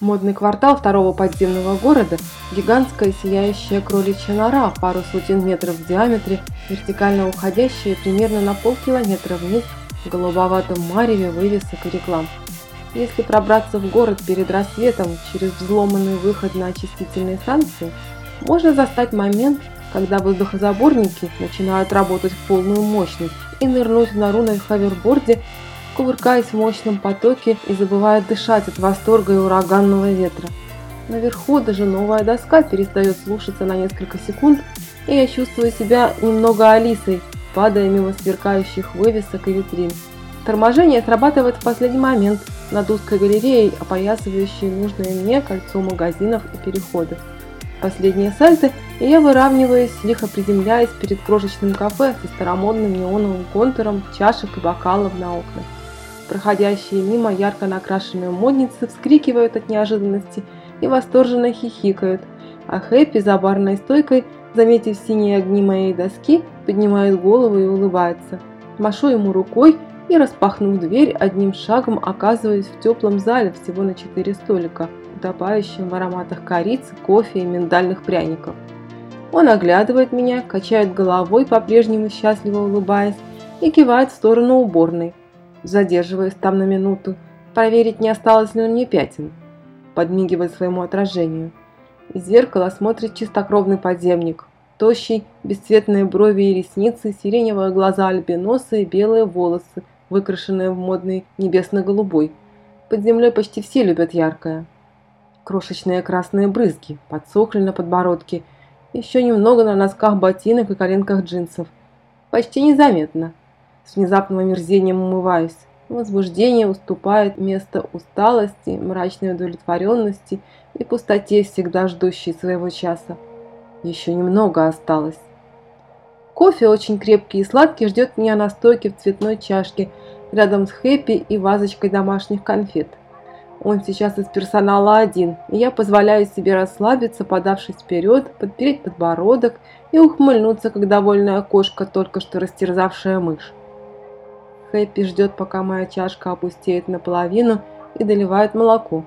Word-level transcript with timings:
Модный 0.00 0.34
квартал 0.34 0.76
второго 0.76 1.14
подземного 1.14 1.78
города– 1.78 2.18
гигантская 2.54 3.14
сияющая 3.22 3.80
кроличья 3.80 4.34
нора, 4.34 4.70
пару 4.78 5.00
сотен 5.10 5.42
метров 5.42 5.76
в 5.76 5.86
диаметре, 5.86 6.42
вертикально 6.68 7.28
уходящая 7.28 7.96
примерно 8.04 8.42
на 8.42 8.52
полкилометра 8.52 9.36
вниз 9.36 9.62
в 10.04 10.10
голубоватом 10.10 10.78
мареве 10.92 11.30
вывесок 11.30 11.86
и 11.86 11.90
реклам. 11.90 12.28
Если 12.94 13.22
пробраться 13.22 13.78
в 13.78 13.90
город 13.90 14.20
перед 14.26 14.50
рассветом 14.50 15.16
через 15.32 15.52
взломанный 15.52 16.16
выход 16.16 16.54
на 16.54 16.66
очистительные 16.66 17.38
станции, 17.38 17.90
можно 18.42 18.74
застать 18.74 19.14
момент, 19.14 19.62
когда 19.94 20.18
воздухозаборники 20.18 21.30
начинают 21.40 21.94
работать 21.94 22.32
в 22.32 22.48
полную 22.48 22.82
мощность 22.82 23.32
и 23.60 23.66
нырнуть 23.66 24.12
в 24.12 24.18
нору 24.18 24.42
на 24.42 24.58
хаверборде 24.58 25.42
кувыркаясь 25.96 26.46
в 26.46 26.54
мощном 26.54 26.98
потоке 26.98 27.56
и 27.66 27.72
забывая 27.72 28.20
дышать 28.20 28.68
от 28.68 28.78
восторга 28.78 29.32
и 29.32 29.38
ураганного 29.38 30.12
ветра. 30.12 30.48
Наверху 31.08 31.60
даже 31.60 31.84
новая 31.84 32.22
доска 32.22 32.62
перестает 32.62 33.16
слушаться 33.16 33.64
на 33.64 33.76
несколько 33.76 34.18
секунд, 34.18 34.60
и 35.06 35.14
я 35.14 35.26
чувствую 35.26 35.72
себя 35.72 36.12
немного 36.20 36.70
Алисой, 36.70 37.22
падая 37.54 37.88
мимо 37.88 38.12
сверкающих 38.12 38.94
вывесок 38.94 39.48
и 39.48 39.52
витрин. 39.52 39.90
Торможение 40.44 41.02
срабатывает 41.02 41.56
в 41.56 41.64
последний 41.64 41.98
момент 41.98 42.40
над 42.70 42.90
узкой 42.90 43.18
галереей, 43.18 43.72
опоясывающей 43.80 44.68
нужное 44.68 45.14
мне 45.14 45.40
кольцо 45.40 45.80
магазинов 45.80 46.42
и 46.52 46.58
переходов. 46.58 47.18
Последние 47.80 48.32
сальты, 48.32 48.72
и 49.00 49.06
я 49.06 49.20
выравниваюсь, 49.20 49.92
лихо 50.02 50.26
приземляясь 50.26 50.88
перед 51.00 51.20
крошечным 51.22 51.74
кафе 51.74 52.14
со 52.20 52.28
старомодным 52.28 52.92
неоновым 52.92 53.44
контуром 53.52 54.02
чашек 54.16 54.56
и 54.56 54.60
бокалов 54.60 55.18
на 55.18 55.36
окнах. 55.36 55.64
Проходящие 56.28 57.02
мимо 57.02 57.32
ярко 57.32 57.66
накрашенные 57.66 58.30
модницы 58.30 58.88
вскрикивают 58.88 59.56
от 59.56 59.68
неожиданности 59.68 60.42
и 60.80 60.88
восторженно 60.88 61.52
хихикают, 61.52 62.20
а 62.66 62.80
Хэппи 62.80 63.18
за 63.18 63.38
барной 63.38 63.76
стойкой, 63.76 64.24
заметив 64.54 64.96
синие 64.96 65.38
огни 65.38 65.62
моей 65.62 65.94
доски, 65.94 66.42
поднимает 66.66 67.20
голову 67.20 67.58
и 67.58 67.66
улыбается. 67.66 68.40
Машу 68.78 69.08
ему 69.08 69.32
рукой 69.32 69.78
и, 70.08 70.16
распахнув 70.16 70.80
дверь, 70.80 71.12
одним 71.12 71.54
шагом 71.54 72.00
оказываюсь 72.02 72.66
в 72.66 72.80
теплом 72.80 73.20
зале 73.20 73.52
всего 73.52 73.82
на 73.84 73.94
четыре 73.94 74.34
столика, 74.34 74.88
утопающим 75.16 75.88
в 75.88 75.94
ароматах 75.94 76.42
корицы, 76.42 76.92
кофе 77.06 77.40
и 77.40 77.44
миндальных 77.44 78.02
пряников. 78.02 78.54
Он 79.32 79.48
оглядывает 79.48 80.12
меня, 80.12 80.42
качает 80.42 80.92
головой, 80.92 81.46
по-прежнему 81.46 82.08
счастливо 82.08 82.64
улыбаясь, 82.64 83.16
и 83.60 83.70
кивает 83.70 84.10
в 84.10 84.14
сторону 84.14 84.56
уборной– 84.56 85.14
задерживаясь 85.66 86.34
там 86.34 86.58
на 86.58 86.64
минуту, 86.64 87.16
проверить, 87.54 88.00
не 88.00 88.08
осталось 88.08 88.54
ли 88.54 88.62
у 88.62 88.66
нее 88.68 88.86
пятен, 88.86 89.32
подмигивая 89.94 90.48
своему 90.48 90.82
отражению. 90.82 91.52
Из 92.14 92.24
зеркала 92.24 92.70
смотрит 92.70 93.14
чистокровный 93.14 93.78
подземник. 93.78 94.46
Тощий, 94.78 95.24
бесцветные 95.42 96.04
брови 96.04 96.42
и 96.44 96.54
ресницы, 96.54 97.14
сиреневые 97.22 97.70
глаза 97.70 98.08
альбиноса 98.08 98.76
и 98.76 98.84
белые 98.84 99.24
волосы, 99.24 99.82
выкрашенные 100.10 100.70
в 100.70 100.76
модный 100.76 101.24
небесно-голубой. 101.38 102.30
Под 102.88 103.00
землей 103.00 103.32
почти 103.32 103.62
все 103.62 103.82
любят 103.82 104.12
яркое. 104.14 104.66
Крошечные 105.44 106.02
красные 106.02 106.46
брызги, 106.46 106.98
подсохли 107.08 107.60
на 107.60 107.72
подбородке, 107.72 108.42
еще 108.92 109.22
немного 109.22 109.64
на 109.64 109.74
носках 109.74 110.16
ботинок 110.16 110.70
и 110.70 110.74
коленках 110.74 111.24
джинсов. 111.24 111.68
Почти 112.30 112.62
незаметно. 112.62 113.32
С 113.86 113.94
внезапным 113.94 114.40
омерзением 114.40 115.00
умываюсь. 115.00 115.56
Возбуждение 115.88 116.66
уступает 116.66 117.38
место 117.38 117.86
усталости, 117.92 118.70
мрачной 118.70 119.32
удовлетворенности 119.32 120.40
и 120.74 120.82
пустоте, 120.82 121.44
всегда 121.44 121.86
ждущей 121.86 122.34
своего 122.34 122.68
часа. 122.68 123.16
Еще 123.84 124.12
немного 124.12 124.66
осталось. 124.66 125.18
Кофе 126.34 126.68
очень 126.68 126.98
крепкий 126.98 127.38
и 127.38 127.44
сладкий 127.44 127.86
ждет 127.86 128.16
меня 128.16 128.34
на 128.34 128.50
стойке 128.50 128.90
в 128.90 128.96
цветной 128.96 129.36
чашке, 129.36 129.88
рядом 130.32 130.66
с 130.66 130.72
хэппи 130.72 131.24
и 131.28 131.38
вазочкой 131.38 131.88
домашних 131.88 132.42
конфет. 132.42 132.88
Он 133.62 133.84
сейчас 133.84 134.18
из 134.18 134.26
персонала 134.26 134.98
один, 134.98 135.36
и 135.48 135.58
я 135.58 135.70
позволяю 135.70 136.26
себе 136.26 136.54
расслабиться, 136.54 137.24
подавшись 137.24 137.76
вперед, 137.76 138.32
подпереть 138.38 138.82
подбородок 138.82 139.60
и 139.92 139.98
ухмыльнуться, 140.00 140.70
как 140.70 140.88
довольная 140.88 141.40
кошка, 141.42 141.86
только 141.86 142.20
что 142.20 142.40
растерзавшая 142.40 143.20
мышь. 143.20 143.54
Хэппи 144.76 145.04
ждет, 145.04 145.36
пока 145.36 145.62
моя 145.62 145.86
чашка 145.86 146.32
опустеет 146.32 146.86
наполовину 146.86 147.60
и 147.94 148.04
доливает 148.04 148.52
молоко. 148.52 149.04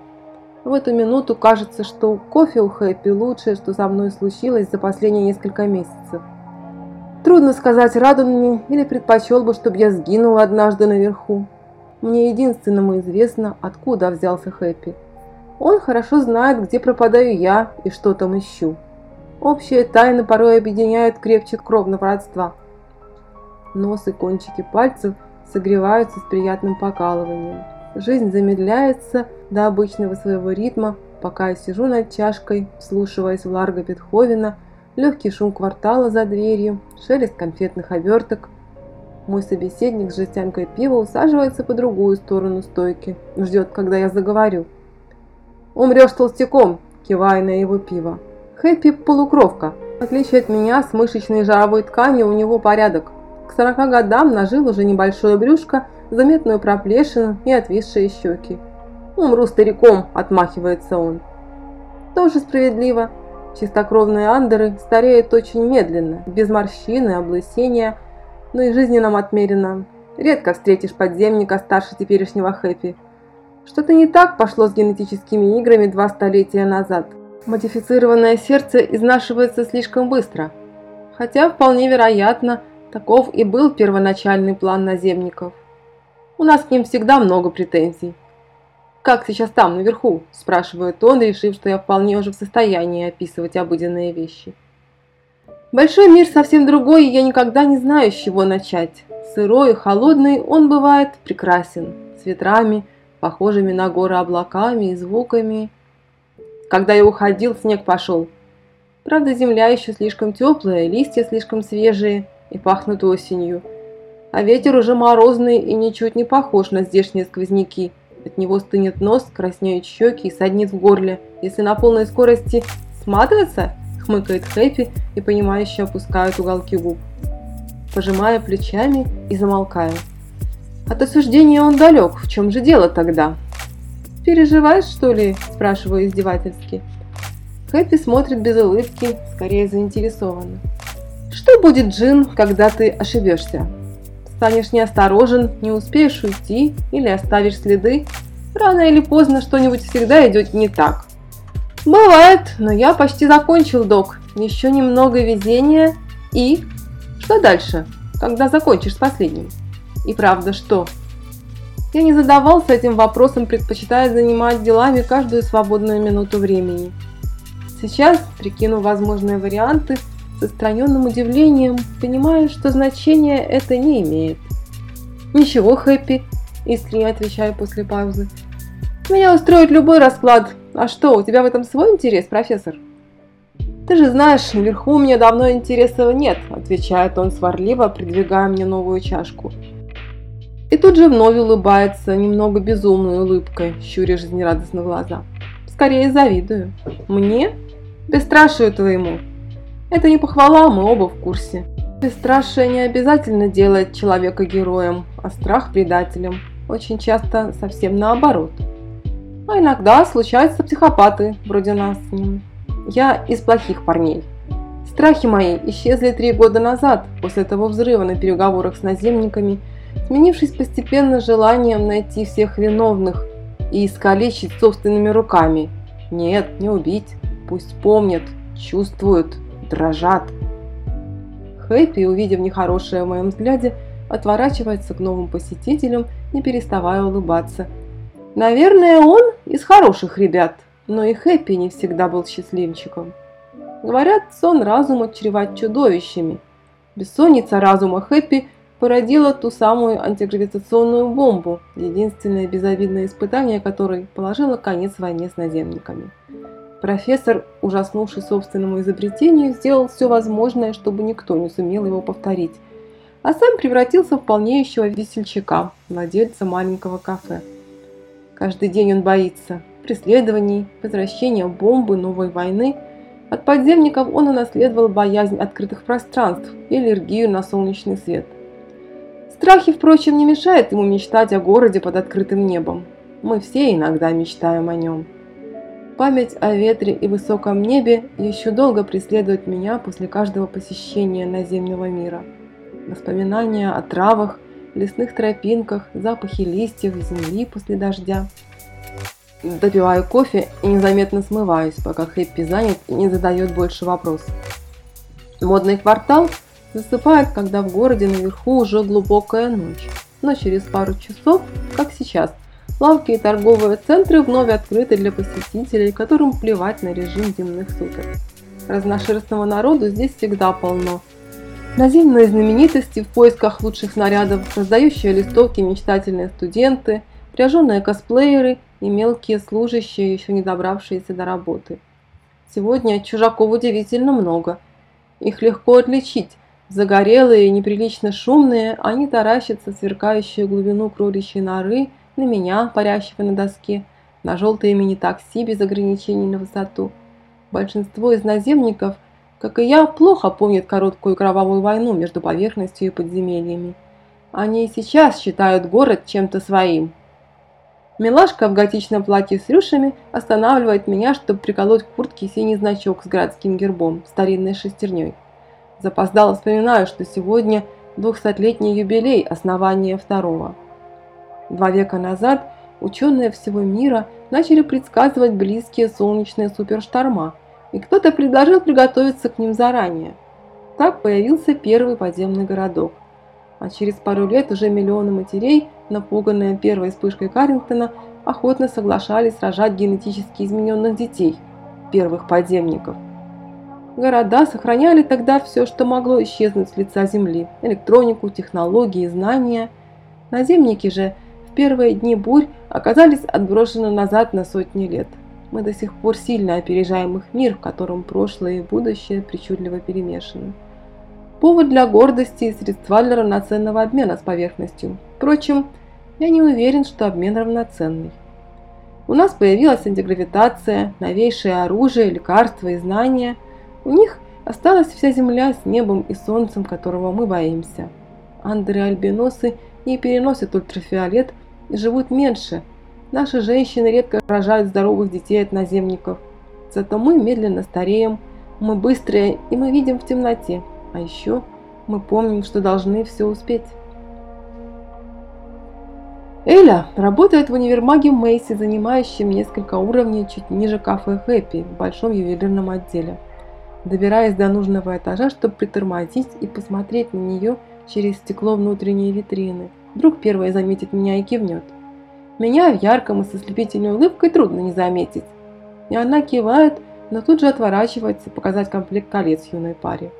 В 0.63 0.73
эту 0.73 0.95
минуту 0.95 1.35
кажется, 1.35 1.83
что 1.83 2.19
кофе 2.31 2.61
у 2.61 2.69
Хэппи 2.69 3.09
лучшее, 3.09 3.55
что 3.55 3.75
со 3.75 3.87
мной 3.87 4.09
случилось 4.09 4.67
за 4.71 4.79
последние 4.79 5.25
несколько 5.25 5.67
месяцев. 5.67 6.23
Трудно 7.23 7.53
сказать, 7.53 7.95
рад 7.95 8.17
он 8.17 8.31
мне 8.31 8.63
или 8.69 8.83
предпочел 8.83 9.43
бы, 9.43 9.53
чтобы 9.53 9.77
я 9.77 9.91
сгинула 9.91 10.41
однажды 10.41 10.87
наверху. 10.87 11.45
Мне 12.01 12.31
единственному 12.31 12.97
известно, 12.97 13.55
откуда 13.61 14.09
взялся 14.09 14.49
Хэппи. 14.49 14.95
Он 15.59 15.79
хорошо 15.79 16.21
знает, 16.21 16.63
где 16.63 16.79
пропадаю 16.79 17.37
я 17.37 17.73
и 17.83 17.91
что 17.91 18.15
там 18.15 18.35
ищу. 18.39 18.75
Общие 19.39 19.83
тайны 19.83 20.23
порой 20.23 20.57
объединяют 20.57 21.19
крепче 21.19 21.57
кровного 21.57 22.07
родства. 22.07 22.53
Нос 23.75 24.07
и 24.07 24.11
кончики 24.11 24.65
пальцев– 24.73 25.13
согреваются 25.51 26.19
с 26.19 26.23
приятным 26.23 26.75
покалыванием. 26.75 27.63
Жизнь 27.95 28.31
замедляется 28.31 29.27
до 29.49 29.67
обычного 29.67 30.15
своего 30.15 30.51
ритма, 30.51 30.95
пока 31.21 31.49
я 31.49 31.55
сижу 31.55 31.87
над 31.87 32.11
чашкой, 32.11 32.67
вслушиваясь 32.79 33.45
в 33.45 33.51
Ларго 33.51 33.83
Бетховена, 33.83 34.55
легкий 34.95 35.31
шум 35.31 35.51
квартала 35.51 36.09
за 36.09 36.25
дверью, 36.25 36.79
шелест 37.05 37.35
конфетных 37.35 37.91
оберток. 37.91 38.49
Мой 39.27 39.43
собеседник 39.43 40.11
с 40.11 40.15
жестянкой 40.15 40.67
пива 40.67 40.95
усаживается 40.95 41.63
по 41.63 41.73
другую 41.73 42.15
сторону 42.17 42.61
стойки, 42.61 43.15
ждет, 43.37 43.69
когда 43.73 43.97
я 43.97 44.09
заговорю. 44.09 44.65
«Умрешь 45.75 46.11
толстяком!»– 46.11 46.79
кивая 47.07 47.41
на 47.41 47.59
его 47.59 47.77
пиво. 47.77 48.19
«Хэппи– 48.55 48.91
полукровка. 49.05 49.73
В 49.99 50.03
отличие 50.03 50.41
от 50.41 50.49
меня, 50.49 50.83
с 50.83 50.93
мышечной 50.93 51.43
жировой 51.43 51.83
тканью 51.83 52.27
у 52.27 52.33
него 52.33 52.59
порядок. 52.59 53.11
К 53.49 53.53
40 53.53 53.89
годам 53.89 54.31
нажил 54.31 54.69
уже 54.69 54.83
небольшое 54.83 55.35
брюшко, 55.35 55.87
заметную 56.11 56.59
проплешину 56.59 57.37
и 57.45 57.51
отвисшие 57.51 58.07
щеки. 58.09 58.59
«Умру 59.17 59.47
стариком»,– 59.47 60.05
отмахивается 60.13 60.99
он. 60.99 61.19
Тоже 62.13 62.39
справедливо. 62.41 63.09
Чистокровные 63.59 64.29
андеры 64.29 64.77
стареют 64.79 65.33
очень 65.33 65.65
медленно, 65.65 66.21
без 66.27 66.47
морщин 66.47 67.09
и 67.09 67.13
облысения, 67.13 67.97
но 68.53 68.61
и 68.61 68.71
жизни 68.71 68.99
нам 68.99 69.15
отмерено. 69.15 69.85
Редко 70.15 70.53
встретишь 70.53 70.93
подземника 70.93 71.57
старше 71.57 71.95
теперешнего 71.97 72.53
Хэппи. 72.53 72.95
Что-то 73.65 73.93
не 73.93 74.05
так 74.05 74.37
пошло 74.37 74.67
с 74.67 74.73
генетическими 74.73 75.59
играми 75.59 75.87
два 75.87 76.07
столетия 76.09 76.65
назад. 76.65 77.07
Модифицированное 77.47 78.37
сердце 78.37 78.77
изнашивается 78.77 79.65
слишком 79.65 80.07
быстро. 80.07 80.51
Хотя 81.17 81.49
вполне 81.49 81.89
вероятно, 81.89 82.61
Таков 82.91 83.31
и 83.33 83.43
был 83.43 83.69
первоначальный 83.69 84.55
план 84.55 84.83
наземников. 84.83 85.53
У 86.39 86.43
нас 86.43 86.63
к 86.63 86.71
ним 86.71 86.83
всегда 86.83 87.19
много 87.19 87.51
претензий. 87.51 88.15
«Как 89.03 89.25
сейчас 89.27 89.51
там, 89.51 89.77
наверху?»– 89.77 90.23
спрашивает 90.31 91.03
он, 91.03 91.21
решив, 91.21 91.53
что 91.53 91.69
я 91.69 91.77
вполне 91.77 92.17
уже 92.17 92.31
в 92.31 92.35
состоянии 92.35 93.07
описывать 93.07 93.55
обыденные 93.55 94.11
вещи. 94.11 94.53
Большой 95.71 96.09
мир 96.09 96.25
совсем 96.25 96.65
другой, 96.65 97.05
и 97.05 97.11
я 97.11 97.21
никогда 97.21 97.63
не 97.63 97.77
знаю, 97.77 98.11
с 98.11 98.15
чего 98.15 98.43
начать. 98.43 99.03
Сырой 99.35 99.71
и 99.71 99.75
холодный 99.75 100.41
он 100.41 100.67
бывает 100.67 101.09
прекрасен, 101.23 101.93
с 102.21 102.25
ветрами, 102.25 102.83
похожими 103.19 103.71
на 103.71 103.89
горы 103.89 104.15
облаками 104.15 104.91
и 104.91 104.95
звуками. 104.95 105.69
Когда 106.71 106.93
я 106.93 107.05
уходил, 107.05 107.55
снег 107.55 107.85
пошел. 107.85 108.27
Правда, 109.03 109.35
земля 109.35 109.67
еще 109.67 109.93
слишком 109.93 110.33
теплая, 110.33 110.87
листья 110.87 111.23
слишком 111.23 111.61
свежие– 111.61 112.27
и 112.51 112.57
пахнут 112.57 113.03
осенью. 113.03 113.61
А 114.31 114.43
ветер 114.43 114.75
уже 114.75 114.95
морозный 114.95 115.57
и 115.57 115.73
ничуть 115.73 116.15
не 116.15 116.23
похож 116.23 116.71
на 116.71 116.83
здешние 116.83 117.25
сквозняки. 117.25 117.91
От 118.25 118.37
него 118.37 118.59
стынет 118.59 119.01
нос, 119.01 119.25
краснеют 119.33 119.85
щеки 119.85 120.27
и 120.27 120.31
саднит 120.31 120.71
в 120.71 120.77
горле. 120.77 121.19
Если 121.41 121.61
на 121.61 121.75
полной 121.75 122.05
скорости 122.05 122.63
сматываться, 123.03 123.73
хмыкает 124.05 124.45
Хэппи 124.45 124.89
и 125.15 125.21
понимающе 125.21 125.83
опускает 125.83 126.39
уголки 126.39 126.77
губ. 126.77 126.97
Пожимая 127.93 128.39
плечами 128.39 129.07
и 129.29 129.37
замолкаю. 129.37 129.93
От 130.87 131.01
осуждения 131.01 131.61
он 131.61 131.77
далек, 131.77 132.17
в 132.17 132.27
чем 132.27 132.51
же 132.51 132.61
дело 132.61 132.89
тогда? 132.89 133.35
«Переживаешь, 134.25 134.85
что 134.85 135.13
ли?»– 135.13 135.35
спрашиваю 135.53 136.05
издевательски. 136.05 136.81
Хэппи 137.71 137.95
смотрит 137.95 138.41
без 138.41 138.57
улыбки, 138.61 139.17
скорее 139.33 139.67
заинтересованно. 139.67 140.59
Что 141.31 141.61
будет, 141.61 141.87
Джин, 141.93 142.25
когда 142.25 142.69
ты 142.69 142.89
ошибешься? 142.89 143.67
Станешь 144.37 144.71
неосторожен, 144.71 145.51
не 145.61 145.71
успеешь 145.71 146.23
уйти 146.23 146.73
или 146.91 147.07
оставишь 147.07 147.59
следы? 147.59 148.07
Рано 148.55 148.81
или 148.89 148.99
поздно 148.99 149.41
что-нибудь 149.41 149.83
всегда 149.83 150.27
идет 150.27 150.53
не 150.53 150.69
так. 150.69 151.05
Бывает, 151.85 152.55
но 152.57 152.71
я 152.71 152.93
почти 152.93 153.27
закончил, 153.27 153.83
док. 153.83 154.19
Еще 154.35 154.71
немного 154.71 155.21
везения 155.21 155.95
и... 156.33 156.63
Что 157.19 157.39
дальше, 157.41 157.85
когда 158.19 158.49
закончишь 158.49 158.95
с 158.95 158.97
последним? 158.97 159.49
И 160.05 160.13
правда, 160.13 160.51
что? 160.51 160.87
Я 161.93 162.03
не 162.03 162.13
задавался 162.13 162.73
этим 162.73 162.95
вопросом, 162.95 163.45
предпочитая 163.45 164.11
занимать 164.11 164.63
делами 164.63 165.01
каждую 165.01 165.43
свободную 165.43 166.01
минуту 166.01 166.39
времени. 166.39 166.91
Сейчас, 167.81 168.19
прикинув 168.37 168.83
возможные 168.83 169.37
варианты, 169.37 169.97
с 170.39 170.43
отстраненным 170.43 171.05
удивлением, 171.05 171.77
понимаю, 172.01 172.49
что 172.49 172.69
значения 172.69 173.43
это 173.43 173.77
не 173.77 174.01
имеет. 174.01 174.37
«Ничего, 175.33 175.75
Хэппи»,– 175.75 176.23
искренне 176.65 177.07
отвечаю 177.07 177.53
после 177.53 177.83
паузы. 177.83 178.27
«Меня 179.09 179.35
устроит 179.35 179.69
любой 179.69 179.99
расклад. 179.99 180.53
А 180.73 180.87
что, 180.87 181.17
у 181.17 181.23
тебя 181.23 181.43
в 181.43 181.45
этом 181.45 181.63
свой 181.63 181.93
интерес, 181.93 182.25
профессор?» 182.25 182.75
«Ты 183.87 183.95
же 183.95 184.09
знаешь, 184.09 184.53
наверху 184.53 184.93
у 184.93 184.99
меня 184.99 185.17
давно 185.17 185.49
интереса 185.49 186.13
нет»,– 186.13 186.37
отвечает 186.49 187.17
он 187.17 187.31
сварливо, 187.31 187.89
придвигая 187.89 188.47
мне 188.47 188.65
новую 188.65 189.01
чашку. 189.01 189.51
И 190.71 190.77
тут 190.77 190.95
же 190.95 191.09
вновь 191.09 191.35
улыбается, 191.35 192.15
немного 192.15 192.59
безумной 192.59 193.19
улыбкой, 193.19 193.73
щуря 193.81 194.17
жизнерадостно 194.17 194.83
глаза. 194.83 195.23
«Скорее 195.67 196.11
завидую. 196.11 196.73
Мне? 197.07 197.51
Бесстрашию 198.07 198.71
твоему. 198.71 199.19
Это 199.89 200.07
не 200.07 200.19
похвала, 200.19 200.69
мы 200.69 200.83
оба 200.83 201.09
в 201.09 201.19
курсе. 201.19 201.65
Бесстрашие 201.99 202.67
не 202.69 202.81
обязательно 202.81 203.47
делает 203.47 203.93
человека 203.93 204.45
героем, 204.45 205.05
а 205.21 205.31
страх 205.31 205.73
предателем. 205.73 206.35
Очень 206.69 206.99
часто 206.99 207.53
совсем 207.59 207.95
наоборот. 207.95 208.51
А 209.47 209.57
иногда 209.57 210.05
случаются 210.05 210.63
психопаты, 210.63 211.35
вроде 211.45 211.73
нас 211.73 211.97
с 211.97 212.11
ним. 212.11 212.43
Я 212.87 213.25
из 213.27 213.41
плохих 213.41 213.83
парней. 213.83 214.23
Страхи 214.87 215.25
мои 215.25 215.57
исчезли 215.65 216.11
три 216.11 216.33
года 216.33 216.59
назад, 216.59 217.05
после 217.19 217.43
того 217.43 217.67
взрыва 217.67 218.03
на 218.03 218.15
переговорах 218.15 218.75
с 218.75 218.83
наземниками, 218.83 219.59
сменившись 220.05 220.51
постепенно 220.51 221.19
желанием 221.19 221.87
найти 221.87 222.25
всех 222.25 222.59
виновных 222.59 223.25
и 223.71 223.87
искалечить 223.87 224.51
собственными 224.59 225.09
руками. 225.09 225.69
Нет, 226.11 226.59
не 226.59 226.69
убить, 226.69 227.15
пусть 227.47 227.75
помнят, 227.81 228.23
чувствуют, 228.55 229.35
дрожат. 229.69 230.23
Хэппи, 231.67 232.05
увидев 232.05 232.39
нехорошее 232.39 233.03
в 233.03 233.07
моем 233.07 233.29
взгляде, 233.29 233.73
отворачивается 234.09 234.93
к 234.93 234.99
новым 234.99 235.27
посетителям, 235.27 236.07
не 236.33 236.41
переставая 236.41 237.03
улыбаться. 237.03 237.67
Наверное, 238.35 238.99
он 238.99 239.21
из 239.45 239.63
хороших 239.63 240.17
ребят– 240.17 240.55
но 240.89 241.03
и 241.03 241.13
Хэппи 241.13 241.51
не 241.53 241.69
всегда 241.69 242.09
был 242.09 242.25
счастливчиком. 242.25 243.13
Говорят, 243.83 244.23
сон 244.33 244.63
разума 244.63 245.13
чреват 245.13 245.55
чудовищами. 245.55 246.39
Бессонница 246.95 247.59
разума 247.59 248.01
Хэппи 248.01 248.47
породила 248.79 249.33
ту 249.33 249.51
самую 249.51 250.01
антигравитационную 250.03 251.09
бомбу, 251.09 251.59
единственное 251.75 252.47
безобидное 252.47 253.05
испытание 253.05 253.61
которой 253.61 254.07
положило 254.15 254.57
конец 254.57 254.93
войне 254.97 255.29
с 255.29 255.37
наземниками. 255.37 256.09
Профессор, 256.81 257.45
ужаснувший 257.61 258.21
собственному 258.21 258.79
изобретению, 258.79 259.53
сделал 259.53 259.89
все 259.89 260.07
возможное, 260.07 260.71
чтобы 260.71 261.03
никто 261.03 261.35
не 261.35 261.49
сумел 261.49 261.85
его 261.85 262.01
повторить, 262.01 262.53
а 263.21 263.33
сам 263.33 263.57
превратился 263.57 264.17
в 264.17 264.23
полнеющего 264.23 264.87
весельчака, 264.87 265.71
владельца 265.89 266.45
маленького 266.45 266.97
кафе. 266.97 267.41
Каждый 268.33 268.69
день 268.69 268.93
он 268.93 269.01
боится, 269.01 269.61
преследований, 269.83 270.67
возвращения 270.81 271.47
бомбы, 271.47 271.97
новой 271.97 272.29
войны. 272.29 272.77
От 273.29 273.43
подземников 273.43 274.07
он 274.13 274.29
унаследовал 274.29 274.87
боязнь 274.87 275.37
открытых 275.37 275.83
пространств 275.83 276.49
и 276.69 276.77
аллергию 276.77 277.29
на 277.29 277.43
солнечный 277.43 277.97
свет. 277.97 278.25
Страхи, 279.33 279.73
впрочем, 279.73 280.17
не 280.17 280.25
мешают 280.25 280.71
ему 280.71 280.83
мечтать 280.83 281.33
о 281.33 281.39
городе 281.39 281.81
под 281.81 281.97
открытым 281.97 282.45
небом. 282.45 282.85
Мы 283.21 283.41
все 283.41 283.73
иногда 283.75 284.11
мечтаем 284.11 284.69
о 284.69 284.75
нем. 284.75 285.05
Память 285.99 286.37
о 286.39 286.55
ветре 286.55 286.93
и 286.93 287.09
высоком 287.09 287.61
небе 287.61 288.05
еще 288.17 288.51
долго 288.51 288.85
преследует 288.85 289.47
меня 289.47 289.79
после 289.79 290.07
каждого 290.07 290.47
посещения 290.47 291.25
наземного 291.25 291.89
мира. 291.89 292.23
Воспоминания 292.87 293.69
о 293.69 293.81
травах, 293.81 294.39
лесных 294.75 295.13
тропинках, 295.13 295.89
запахи 295.93 296.43
листьев, 296.43 296.95
земли 296.95 297.45
после 297.45 297.75
дождя– 297.75 298.27
Допиваю 299.43 300.05
кофе 300.05 300.47
и 300.63 300.67
незаметно 300.67 301.21
смываюсь, 301.21 301.75
пока 301.83 302.05
Хэппи 302.05 302.43
занят 302.43 302.77
и 302.87 302.93
не 302.93 303.09
задает 303.09 303.53
больше 303.53 303.83
вопросов. 303.83 304.33
Модный 305.41 305.77
квартал 305.77 306.29
засыпает, 306.73 307.31
когда 307.31 307.61
в 307.61 307.71
городе 307.73 308.07
наверху 308.07 308.59
уже 308.59 308.83
глубокая 308.83 309.49
ночь. 309.49 309.89
Но 310.21 310.33
через 310.33 310.63
пару 310.63 310.93
часов, 310.93 311.41
как 311.75 311.91
сейчас, 311.91 312.33
лавки 312.79 313.11
и 313.11 313.17
торговые 313.17 313.77
центры 313.77 314.21
вновь 314.21 314.49
открыты 314.49 314.97
для 314.97 315.11
посетителей, 315.11 315.91
которым 315.91 316.33
плевать 316.33 316.83
на 316.83 316.93
режим 316.93 317.33
дневных 317.33 317.69
суток. 317.71 318.05
Разношерстного 318.67 319.45
народу 319.45 319.89
здесь 319.89 320.15
всегда 320.15 320.51
полно. 320.51 321.01
Наземные 321.77 322.27
знаменитости 322.27 323.03
в 323.03 323.07
поисках 323.07 323.61
лучших 323.61 323.93
снарядов, 323.93 324.57
раздающие 324.57 325.13
листовки 325.13 325.61
мечтательные 325.61 326.29
студенты, 326.29 327.03
пряженные 327.33 327.81
косплееры– 327.81 328.57
и 328.81 328.89
мелкие 328.89 329.39
служащие, 329.39 330.13
еще 330.13 330.33
не 330.33 330.41
добравшиеся 330.41 331.13
до 331.13 331.25
работы. 331.25 331.79
Сегодня 332.53 333.03
чужаков 333.03 333.51
удивительно 333.51 334.11
много. 334.11 334.59
Их 335.19 335.41
легко 335.41 335.77
отличить. 335.77 336.31
Загорелые 336.69 337.49
неприлично 337.49 338.11
шумные, 338.11 338.77
они 338.79 339.07
таращатся 339.07 339.71
в 339.71 339.75
сверкающую 339.75 340.47
глубину 340.47 340.89
кроличьей 340.89 341.41
норы, 341.41 341.89
на 342.19 342.25
меня, 342.25 342.71
парящего 342.73 343.23
на 343.23 343.33
доске, 343.33 343.83
на 344.23 344.37
желтые 344.37 344.75
мини-такси 344.75 345.43
без 345.43 345.59
ограничений 345.61 346.27
на 346.27 346.37
высоту. 346.37 346.91
Большинство 347.51 348.11
из 348.11 348.23
наземников, 348.23 348.95
как 349.39 349.57
и 349.57 349.65
я, 349.65 349.85
плохо 349.85 350.29
помнят 350.29 350.67
короткую 350.67 351.15
кровавую 351.15 351.61
войну 351.61 351.93
между 351.93 352.21
поверхностью 352.21 352.87
и 352.87 352.91
подземельями. 352.91 353.73
Они 354.31 354.65
и 354.65 354.71
сейчас 354.71 355.19
считают 355.19 355.65
город 355.65 356.01
чем-то 356.05 356.39
своим, 356.39 356.93
Милашка 357.99 358.47
в 358.47 358.53
готичном 358.53 359.03
платье 359.03 359.39
с 359.39 359.49
рюшами 359.49 359.93
останавливает 360.13 360.87
меня, 360.87 361.13
чтобы 361.13 361.39
приколоть 361.39 361.83
к 361.83 361.87
куртке 361.87 362.29
синий 362.33 362.55
значок 362.55 363.03
с 363.03 363.07
городским 363.07 363.57
гербом, 363.57 364.03
старинной 364.07 364.53
шестерней. 364.53 365.15
Запоздало 365.81 366.33
вспоминаю, 366.33 366.87
что 366.87 367.03
сегодня 367.03 367.65
двухсотлетний 367.97 368.73
юбилей 368.73 369.21
основания 369.21 369.97
второго. 369.97 370.55
Два 371.49 371.71
века 371.71 371.97
назад 371.97 372.51
ученые 372.81 373.31
всего 373.31 373.61
мира 373.61 374.07
начали 374.31 374.61
предсказывать 374.61 375.33
близкие 375.33 375.89
солнечные 375.89 376.49
супершторма, 376.49 377.33
и 377.71 377.79
кто-то 377.79 378.11
предложил 378.11 378.61
приготовиться 378.61 379.29
к 379.29 379.37
ним 379.37 379.53
заранее. 379.53 380.13
Так 380.77 381.01
появился 381.01 381.53
первый 381.53 381.95
подземный 381.95 382.45
городок– 382.45 382.93
а 383.59 383.69
через 383.69 383.95
пару 383.95 384.25
лет 384.25 384.51
уже 384.51 384.69
миллионы 384.69 385.11
матерей, 385.11 385.67
напуганные 385.89 386.57
первой 386.57 386.91
вспышкой 386.91 387.27
Каррингтона, 387.27 387.91
охотно 388.23 388.69
соглашались 388.69 389.39
рожать 389.41 389.73
генетически 389.73 390.43
измененных 390.43 390.95
детей, 390.95 391.37
первых 391.91 392.27
подземников. 392.27 392.95
Города 393.97 394.45
сохраняли 394.45 395.03
тогда 395.03 395.41
все, 395.41 395.65
что 395.65 395.83
могло 395.83 396.23
исчезнуть 396.23 396.69
с 396.69 396.77
лица 396.77 397.05
Земли– 397.05 397.47
электронику, 397.61 398.29
технологии, 398.29 399.07
знания. 399.07 399.69
Наземники 400.31 400.89
же 400.89 401.15
первые 401.59 401.93
дни 401.93 402.15
бурь 402.15 402.47
оказались 402.69 403.25
отброшены 403.27 403.89
назад 403.89 404.31
на 404.31 404.45
сотни 404.45 404.87
лет. 404.87 405.07
Мы 405.51 405.61
до 405.61 405.73
сих 405.73 405.93
пор 405.93 406.15
сильно 406.15 406.55
опережаем 406.55 407.17
их 407.17 407.25
мир, 407.33 407.55
в 407.55 407.59
котором 407.59 408.03
прошлое 408.03 408.59
и 408.59 408.61
будущее 408.61 409.21
причудливо 409.21 409.81
перемешаны. 409.81 410.53
Повод 411.41 411.67
для 411.67 411.85
гордости 411.85 412.45
и 412.45 412.53
средства 412.53 413.03
для 413.03 413.17
равноценного 413.17 413.81
обмена 413.81 414.15
с 414.15 414.21
поверхностью. 414.21 414.95
Впрочем, 415.17 415.67
я 416.19 416.29
не 416.29 416.41
уверен, 416.41 416.85
что 416.85 417.07
обмен 417.07 417.35
равноценный. 417.35 418.11
У 419.09 419.13
нас 419.13 419.33
появилась 419.33 419.85
антигравитация, 419.85 420.93
новейшее 421.01 421.63
оружие, 421.63 422.09
лекарства 422.09 422.69
и 422.69 422.77
знания. 422.77 423.35
У 423.83 423.91
них 423.91 424.17
осталась 424.45 424.87
вся 424.87 425.11
Земля 425.11 425.51
с 425.51 425.65
небом 425.65 426.05
и 426.07 426.13
солнцем, 426.13 426.63
которого 426.63 427.11
мы 427.11 427.27
боимся. 427.27 427.89
Андеры 428.43 428.79
альбиносы 428.79 429.55
не 429.85 429.97
переносят 429.97 430.55
ультрафиолет 430.55 431.33
и 431.69 431.77
живут 431.77 432.11
меньше. 432.11 432.61
Наши 433.11 433.41
женщины 433.41 433.87
редко 433.87 434.21
рожают 434.27 434.67
здоровых 434.67 435.09
детей 435.11 435.41
от 435.41 435.51
наземников. 435.51 436.19
Зато 436.71 436.97
мы 436.97 437.17
медленно 437.17 437.63
стареем, 437.63 438.19
мы 438.59 438.75
быстрые 438.75 439.39
и 439.49 439.57
мы 439.57 439.71
видим 439.71 439.97
в 439.99 440.05
темноте. 440.05 440.61
А 440.93 440.99
еще 440.99 441.41
мы 441.87 441.99
помним, 441.99 442.43
что 442.43 442.61
должны 442.61 443.03
все 443.03 443.25
успеть. 443.25 443.65
Эля 446.45 446.87
работает 446.95 447.49
в 447.49 447.53
универмаге 447.53 448.11
Мейси, 448.11 448.53
занимающем 448.53 449.29
несколько 449.29 449.75
уровней 449.75 450.27
чуть 450.27 450.49
ниже 450.49 450.79
кафе 450.79 451.21
Хэппи 451.25 451.63
в 451.63 451.77
большом 451.77 452.11
ювелирном 452.11 452.69
отделе. 452.69 453.17
Добираясь 453.85 454.35
до 454.35 454.49
нужного 454.49 454.97
этажа, 454.97 455.29
чтобы 455.29 455.53
притормозить 455.55 456.29
и 456.41 456.47
посмотреть 456.47 457.13
на 457.13 457.17
нее 457.17 457.57
через 457.87 458.17
стекло 458.17 458.55
внутренней 458.55 459.11
витрины, 459.11 459.69
вдруг 459.95 460.19
первая 460.19 460.51
заметит 460.51 460.93
меня 460.93 461.19
и 461.19 461.23
кивнет. 461.23 461.63
Меня 462.39 462.71
в 462.71 462.81
ярком 462.81 463.21
и 463.21 463.25
со 463.25 463.37
слепительной 463.37 463.91
улыбкой 463.91 464.29
трудно 464.29 464.59
не 464.59 464.71
заметить. 464.71 465.25
И 465.89 465.95
она 465.95 466.21
кивает, 466.21 466.79
но 467.11 467.21
тут 467.21 467.41
же 467.41 467.47
отворачивается 467.47 468.29
показать 468.29 468.69
комплект 468.69 469.09
колец 469.09 469.49
юной 469.51 469.73
паре. 469.73 470.11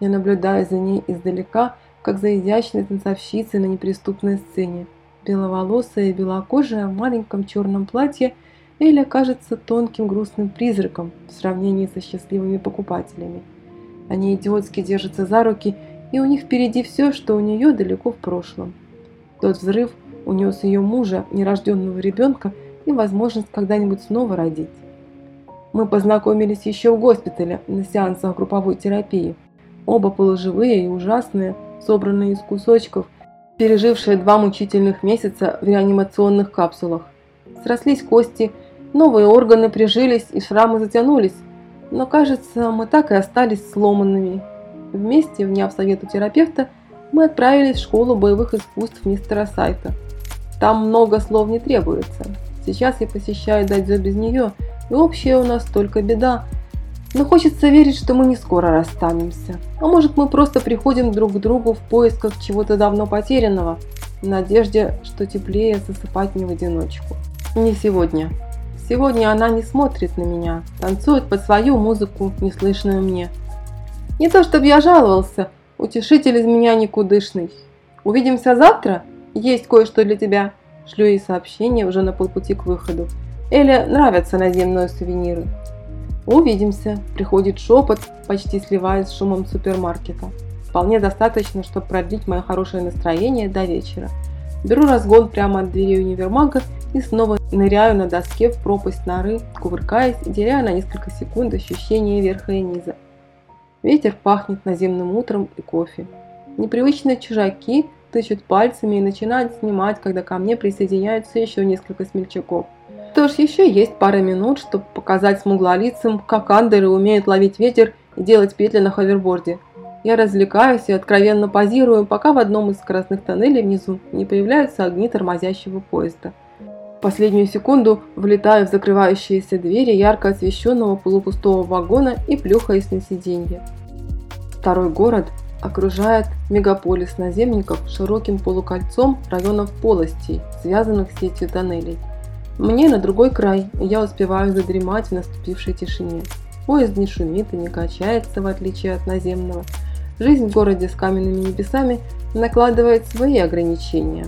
Я 0.00 0.08
наблюдаю 0.10 0.66
за 0.68 0.76
ней 0.76 1.02
издалека, 1.06 1.76
как 2.02 2.18
за 2.18 2.38
изящной 2.38 2.84
танцовщицей 2.84 3.58
на 3.58 3.66
неприступной 3.66 4.38
сцене. 4.38 4.86
Беловолосая 5.24 6.06
и 6.06 6.12
белокожая 6.12 6.86
в 6.86 6.94
маленьком 6.94 7.44
черном 7.44 7.86
платье 7.86 8.34
Эля 8.78 9.04
кажется 9.04 9.56
тонким 9.56 10.06
грустным 10.06 10.50
призраком 10.50 11.10
в 11.28 11.32
сравнении 11.32 11.88
со 11.92 12.00
счастливыми 12.00 12.58
покупателями. 12.58 13.42
Они 14.08 14.34
идиотски 14.34 14.82
держатся 14.82 15.24
за 15.24 15.42
руки, 15.42 15.74
и 16.12 16.20
у 16.20 16.26
них 16.26 16.42
впереди 16.42 16.82
все, 16.82 17.12
что 17.12 17.34
у 17.34 17.40
нее 17.40 17.72
далеко 17.72 18.12
в 18.12 18.16
прошлом. 18.16 18.74
Тот 19.40 19.56
взрыв 19.56 19.90
унес 20.24 20.64
ее 20.64 20.80
мужа, 20.80 21.24
нерожденного 21.30 21.98
ребенка, 21.98 22.52
и 22.84 22.92
возможность 22.92 23.48
когда-нибудь 23.52 24.02
снова 24.02 24.36
родить. 24.36 24.70
Мы 25.72 25.86
познакомились 25.86 26.62
еще 26.64 26.94
в 26.94 27.00
госпитале 27.00 27.60
на 27.66 27.84
сеансах 27.84 28.36
групповой 28.36 28.76
терапии. 28.76 29.34
Оба 29.84 30.10
полуживые 30.10 30.84
и 30.84 30.88
ужасные, 30.88 31.54
собранные 31.86 32.32
из 32.32 32.38
кусочков, 32.38 33.06
пережившие 33.58 34.16
два 34.16 34.38
мучительных 34.38 35.02
месяца 35.02 35.58
в 35.60 35.64
реанимационных 35.64 36.50
капсулах. 36.50 37.02
Срослись 37.62 38.02
кости, 38.02 38.52
новые 38.92 39.26
органы 39.26 39.68
прижились 39.68 40.26
и 40.32 40.40
шрамы 40.40 40.78
затянулись, 40.78 41.36
но 41.90 42.06
кажется, 42.06 42.70
мы 42.70 42.86
так 42.86 43.10
и 43.12 43.14
остались 43.14 43.70
сломанными. 43.70 44.42
Вместе, 44.92 45.46
вняв 45.46 45.72
совету 45.72 46.06
терапевта, 46.06 46.68
мы 47.12 47.24
отправились 47.24 47.76
в 47.76 47.82
школу 47.82 48.16
боевых 48.16 48.54
искусств 48.54 49.04
мистера 49.04 49.46
Сайта. 49.46 49.92
Там 50.60 50.88
много 50.88 51.20
слов 51.20 51.48
не 51.48 51.58
требуется. 51.58 52.24
Сейчас 52.64 53.00
я 53.00 53.06
посещаю 53.06 53.66
дадзё 53.66 53.98
без 53.98 54.16
нее, 54.16 54.52
и 54.90 54.94
общая 54.94 55.36
у 55.36 55.44
нас 55.44 55.64
только 55.64 56.02
беда. 56.02 56.44
Но 57.14 57.24
хочется 57.24 57.68
верить, 57.68 57.96
что 57.96 58.14
мы 58.14 58.26
не 58.26 58.36
скоро 58.36 58.70
расстанемся. 58.70 59.58
А 59.80 59.86
может 59.86 60.16
мы 60.16 60.28
просто 60.28 60.60
приходим 60.60 61.12
друг 61.12 61.32
к 61.32 61.38
другу 61.38 61.74
в 61.74 61.78
поисках 61.78 62.38
чего-то 62.40 62.76
давно 62.76 63.06
потерянного, 63.06 63.78
в 64.20 64.28
надежде, 64.28 64.98
что 65.02 65.26
теплее 65.26 65.78
засыпать 65.86 66.34
не 66.34 66.44
в 66.44 66.50
одиночку. 66.50 67.16
Не 67.54 67.72
сегодня. 67.74 68.30
Сегодня 68.88 69.30
она 69.30 69.48
не 69.48 69.62
смотрит 69.62 70.16
на 70.16 70.22
меня, 70.22 70.62
танцует 70.80 71.24
под 71.24 71.42
свою 71.42 71.76
музыку, 71.76 72.32
неслышную 72.40 73.02
мне. 73.02 73.30
Не 74.18 74.28
то 74.28 74.42
чтобы 74.42 74.66
я 74.66 74.80
жаловался, 74.80 75.48
утешитель 75.78 76.36
из 76.36 76.46
меня 76.46 76.74
никудышный. 76.74 77.50
Увидимся 78.04 78.56
завтра? 78.56 79.02
Есть 79.34 79.66
кое-что 79.66 80.04
для 80.04 80.16
тебя. 80.16 80.52
Шлю 80.86 81.06
ей 81.06 81.18
сообщение 81.18 81.86
уже 81.86 82.02
на 82.02 82.12
полпути 82.12 82.54
к 82.54 82.66
выходу. 82.66 83.08
Эле 83.50 83.86
нравятся 83.86 84.38
наземные 84.38 84.88
сувениры. 84.88 85.44
Увидимся. 86.26 86.98
Приходит 87.14 87.58
шепот, 87.58 88.00
почти 88.26 88.60
сливаясь 88.60 89.08
с 89.08 89.16
шумом 89.16 89.46
супермаркета. 89.46 90.26
Вполне 90.68 90.98
достаточно, 90.98 91.62
чтобы 91.62 91.86
продлить 91.86 92.26
мое 92.26 92.42
хорошее 92.42 92.82
настроение 92.82 93.48
до 93.48 93.64
вечера. 93.64 94.08
Беру 94.64 94.82
разгон 94.82 95.28
прямо 95.28 95.60
от 95.60 95.70
двери 95.70 96.00
универмага 96.00 96.62
и 96.92 97.00
снова 97.00 97.38
ныряю 97.52 97.96
на 97.96 98.08
доске 98.08 98.50
в 98.50 98.60
пропасть 98.62 99.06
норы, 99.06 99.40
кувыркаясь 99.60 100.16
и 100.24 100.32
теряя 100.32 100.62
на 100.62 100.72
несколько 100.72 101.10
секунд 101.10 101.54
ощущение 101.54 102.20
верха 102.20 102.52
и 102.52 102.60
низа. 102.60 102.96
Ветер 103.86 104.16
пахнет 104.20 104.64
наземным 104.64 105.16
утром 105.16 105.48
и 105.56 105.62
кофе. 105.62 106.06
Непривычные 106.56 107.16
чужаки 107.18 107.86
тычут 108.10 108.42
пальцами 108.42 108.96
и 108.96 109.00
начинают 109.00 109.52
снимать, 109.60 110.00
когда 110.00 110.22
ко 110.22 110.38
мне 110.38 110.56
присоединяются 110.56 111.38
еще 111.38 111.64
несколько 111.64 112.04
смельчаков. 112.04 112.66
Что 113.12 113.28
ж, 113.28 113.34
еще 113.34 113.70
есть 113.70 113.94
пара 113.94 114.16
минут, 114.16 114.58
чтобы 114.58 114.82
показать 114.92 115.40
смуглолицам, 115.40 116.18
как 116.18 116.50
андеры 116.50 116.88
умеют 116.88 117.28
ловить 117.28 117.60
ветер 117.60 117.94
и 118.16 118.24
делать 118.24 118.56
петли 118.56 118.80
на 118.80 118.90
ховерборде. 118.90 119.60
Я 120.02 120.16
развлекаюсь 120.16 120.88
и 120.88 120.92
откровенно 120.92 121.48
позирую, 121.48 122.06
пока 122.06 122.32
в 122.32 122.38
одном 122.38 122.72
из 122.72 122.78
скоростных 122.78 123.22
тоннелей 123.22 123.62
внизу 123.62 124.00
не 124.10 124.24
появляются 124.24 124.84
огни 124.84 125.08
тормозящего 125.08 125.78
поезда. 125.78 126.32
В 126.96 127.00
последнюю 127.00 127.46
секунду 127.46 128.00
влетаю 128.16 128.66
в 128.66 128.70
закрывающиеся 128.70 129.58
двери 129.58 129.92
ярко 129.92 130.28
освещенного 130.28 130.96
полупустого 130.96 131.62
вагона 131.62 132.16
и 132.26 132.36
плюхаюсь 132.36 132.90
на 132.90 133.02
сиденье. 133.02 133.62
Второй 134.52 134.88
город 134.88 135.26
окружает 135.60 136.26
мегаполис 136.48 137.18
наземников 137.18 137.80
широким 137.88 138.38
полукольцом 138.38 139.18
районов 139.30 139.70
полостей, 139.82 140.40
связанных 140.62 141.08
сетью 141.20 141.48
тоннелей. 141.48 141.98
Мне 142.58 142.88
на 142.88 142.98
другой 142.98 143.30
край, 143.30 143.68
я 143.74 144.02
успеваю 144.02 144.52
задремать 144.52 145.08
в 145.08 145.12
наступившей 145.12 145.74
тишине. 145.74 146.22
Поезд 146.66 146.96
не 146.96 147.06
шумит 147.06 147.48
и 147.52 147.56
не 147.56 147.68
качается, 147.68 148.40
в 148.40 148.46
отличие 148.46 148.94
от 148.94 149.06
наземного. 149.06 149.64
Жизнь 150.18 150.48
в 150.48 150.52
городе 150.52 150.88
с 150.88 150.92
каменными 150.92 151.48
небесами 151.48 152.00
накладывает 152.34 153.06
свои 153.06 153.38
ограничения. 153.38 154.26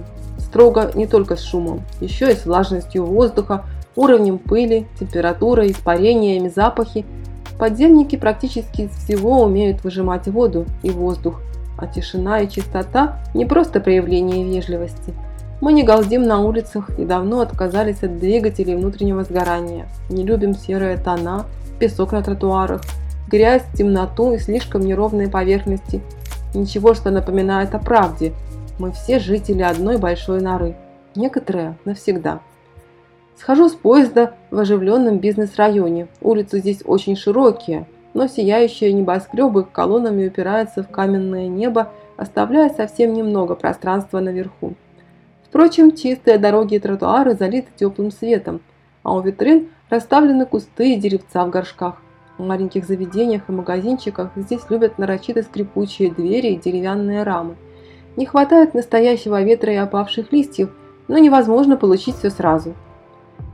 Строго 0.48 0.90
не 0.94 1.06
только 1.06 1.36
с 1.36 1.42
шумом, 1.42 1.82
еще 2.00 2.32
и 2.32 2.36
с 2.36 2.46
влажностью 2.46 3.04
воздуха, 3.04 3.64
уровнем 3.96 4.38
пыли, 4.38 4.86
температурой, 4.98 5.70
испарениями, 5.70 6.48
запахи. 6.48 7.04
Подземники 7.58 8.16
практически 8.16 8.82
из 8.82 8.90
всего 8.92 9.42
умеют 9.42 9.84
выжимать 9.84 10.28
воду 10.28 10.66
и 10.82 10.90
воздух, 10.90 11.40
а 11.76 11.86
тишина 11.86 12.40
и 12.40 12.48
чистота 12.48 13.18
не 13.34 13.44
просто 13.44 13.80
проявление 13.80 14.44
вежливости– 14.44 15.14
мы 15.60 15.72
не 15.72 15.82
галдим 15.82 16.22
на 16.22 16.40
улицах 16.40 16.88
и 16.98 17.04
давно 17.04 17.40
отказались 17.40 18.02
от 18.02 18.18
двигателей 18.18 18.76
внутреннего 18.76 19.24
сгорания. 19.24 19.88
Не 20.08 20.24
любим 20.24 20.54
серые 20.54 20.96
тона, 20.96 21.46
песок 21.80 22.12
на 22.12 22.22
тротуарах, 22.22 22.82
грязь, 23.28 23.64
темноту 23.74 24.34
и 24.34 24.38
слишком 24.38 24.82
неровные 24.82 25.28
поверхности. 25.28 26.00
Ничего, 26.54 26.94
что 26.94 27.10
напоминает 27.10 27.74
о 27.74 27.80
правде. 27.80 28.34
Мы 28.78 28.92
все 28.92 29.18
жители 29.18 29.62
одной 29.62 29.98
большой 29.98 30.40
норы. 30.40 30.76
Некоторые 31.16 31.76
навсегда. 31.84 32.40
Схожу 33.36 33.68
с 33.68 33.72
поезда 33.72 34.34
в 34.52 34.58
оживленном 34.58 35.18
бизнес-районе. 35.18 36.06
Улицы 36.20 36.60
здесь 36.60 36.82
очень 36.84 37.16
широкие, 37.16 37.88
но 38.14 38.28
сияющие 38.28 38.92
небоскребы 38.92 39.64
колоннами 39.64 40.28
упираются 40.28 40.84
в 40.84 40.88
каменное 40.90 41.48
небо, 41.48 41.92
оставляя 42.16 42.70
совсем 42.70 43.14
немного 43.14 43.56
пространства 43.56 44.20
наверху. 44.20 44.74
Впрочем, 45.42 45.96
чистые 45.96 46.38
дороги 46.38 46.76
и 46.76 46.78
тротуары 46.78 47.34
залиты 47.34 47.68
теплым 47.74 48.12
светом, 48.12 48.60
а 49.02 49.16
у 49.16 49.20
витрин 49.20 49.70
расставлены 49.90 50.46
кусты 50.46 50.94
и 50.94 51.00
деревца 51.00 51.44
в 51.44 51.50
горшках. 51.50 51.96
В 52.36 52.46
маленьких 52.46 52.86
заведениях 52.86 53.42
и 53.48 53.52
магазинчиках 53.52 54.30
здесь 54.36 54.70
любят 54.70 54.98
нарочито 54.98 55.42
скрипучие 55.42 56.12
двери 56.12 56.52
и 56.52 56.60
деревянные 56.60 57.24
рамы. 57.24 57.56
Не 58.18 58.26
хватает 58.26 58.74
настоящего 58.74 59.40
ветра 59.42 59.72
и 59.72 59.76
опавших 59.76 60.32
листьев, 60.32 60.70
но 61.06 61.18
невозможно 61.18 61.76
получить 61.76 62.16
все 62.16 62.30
сразу. 62.30 62.74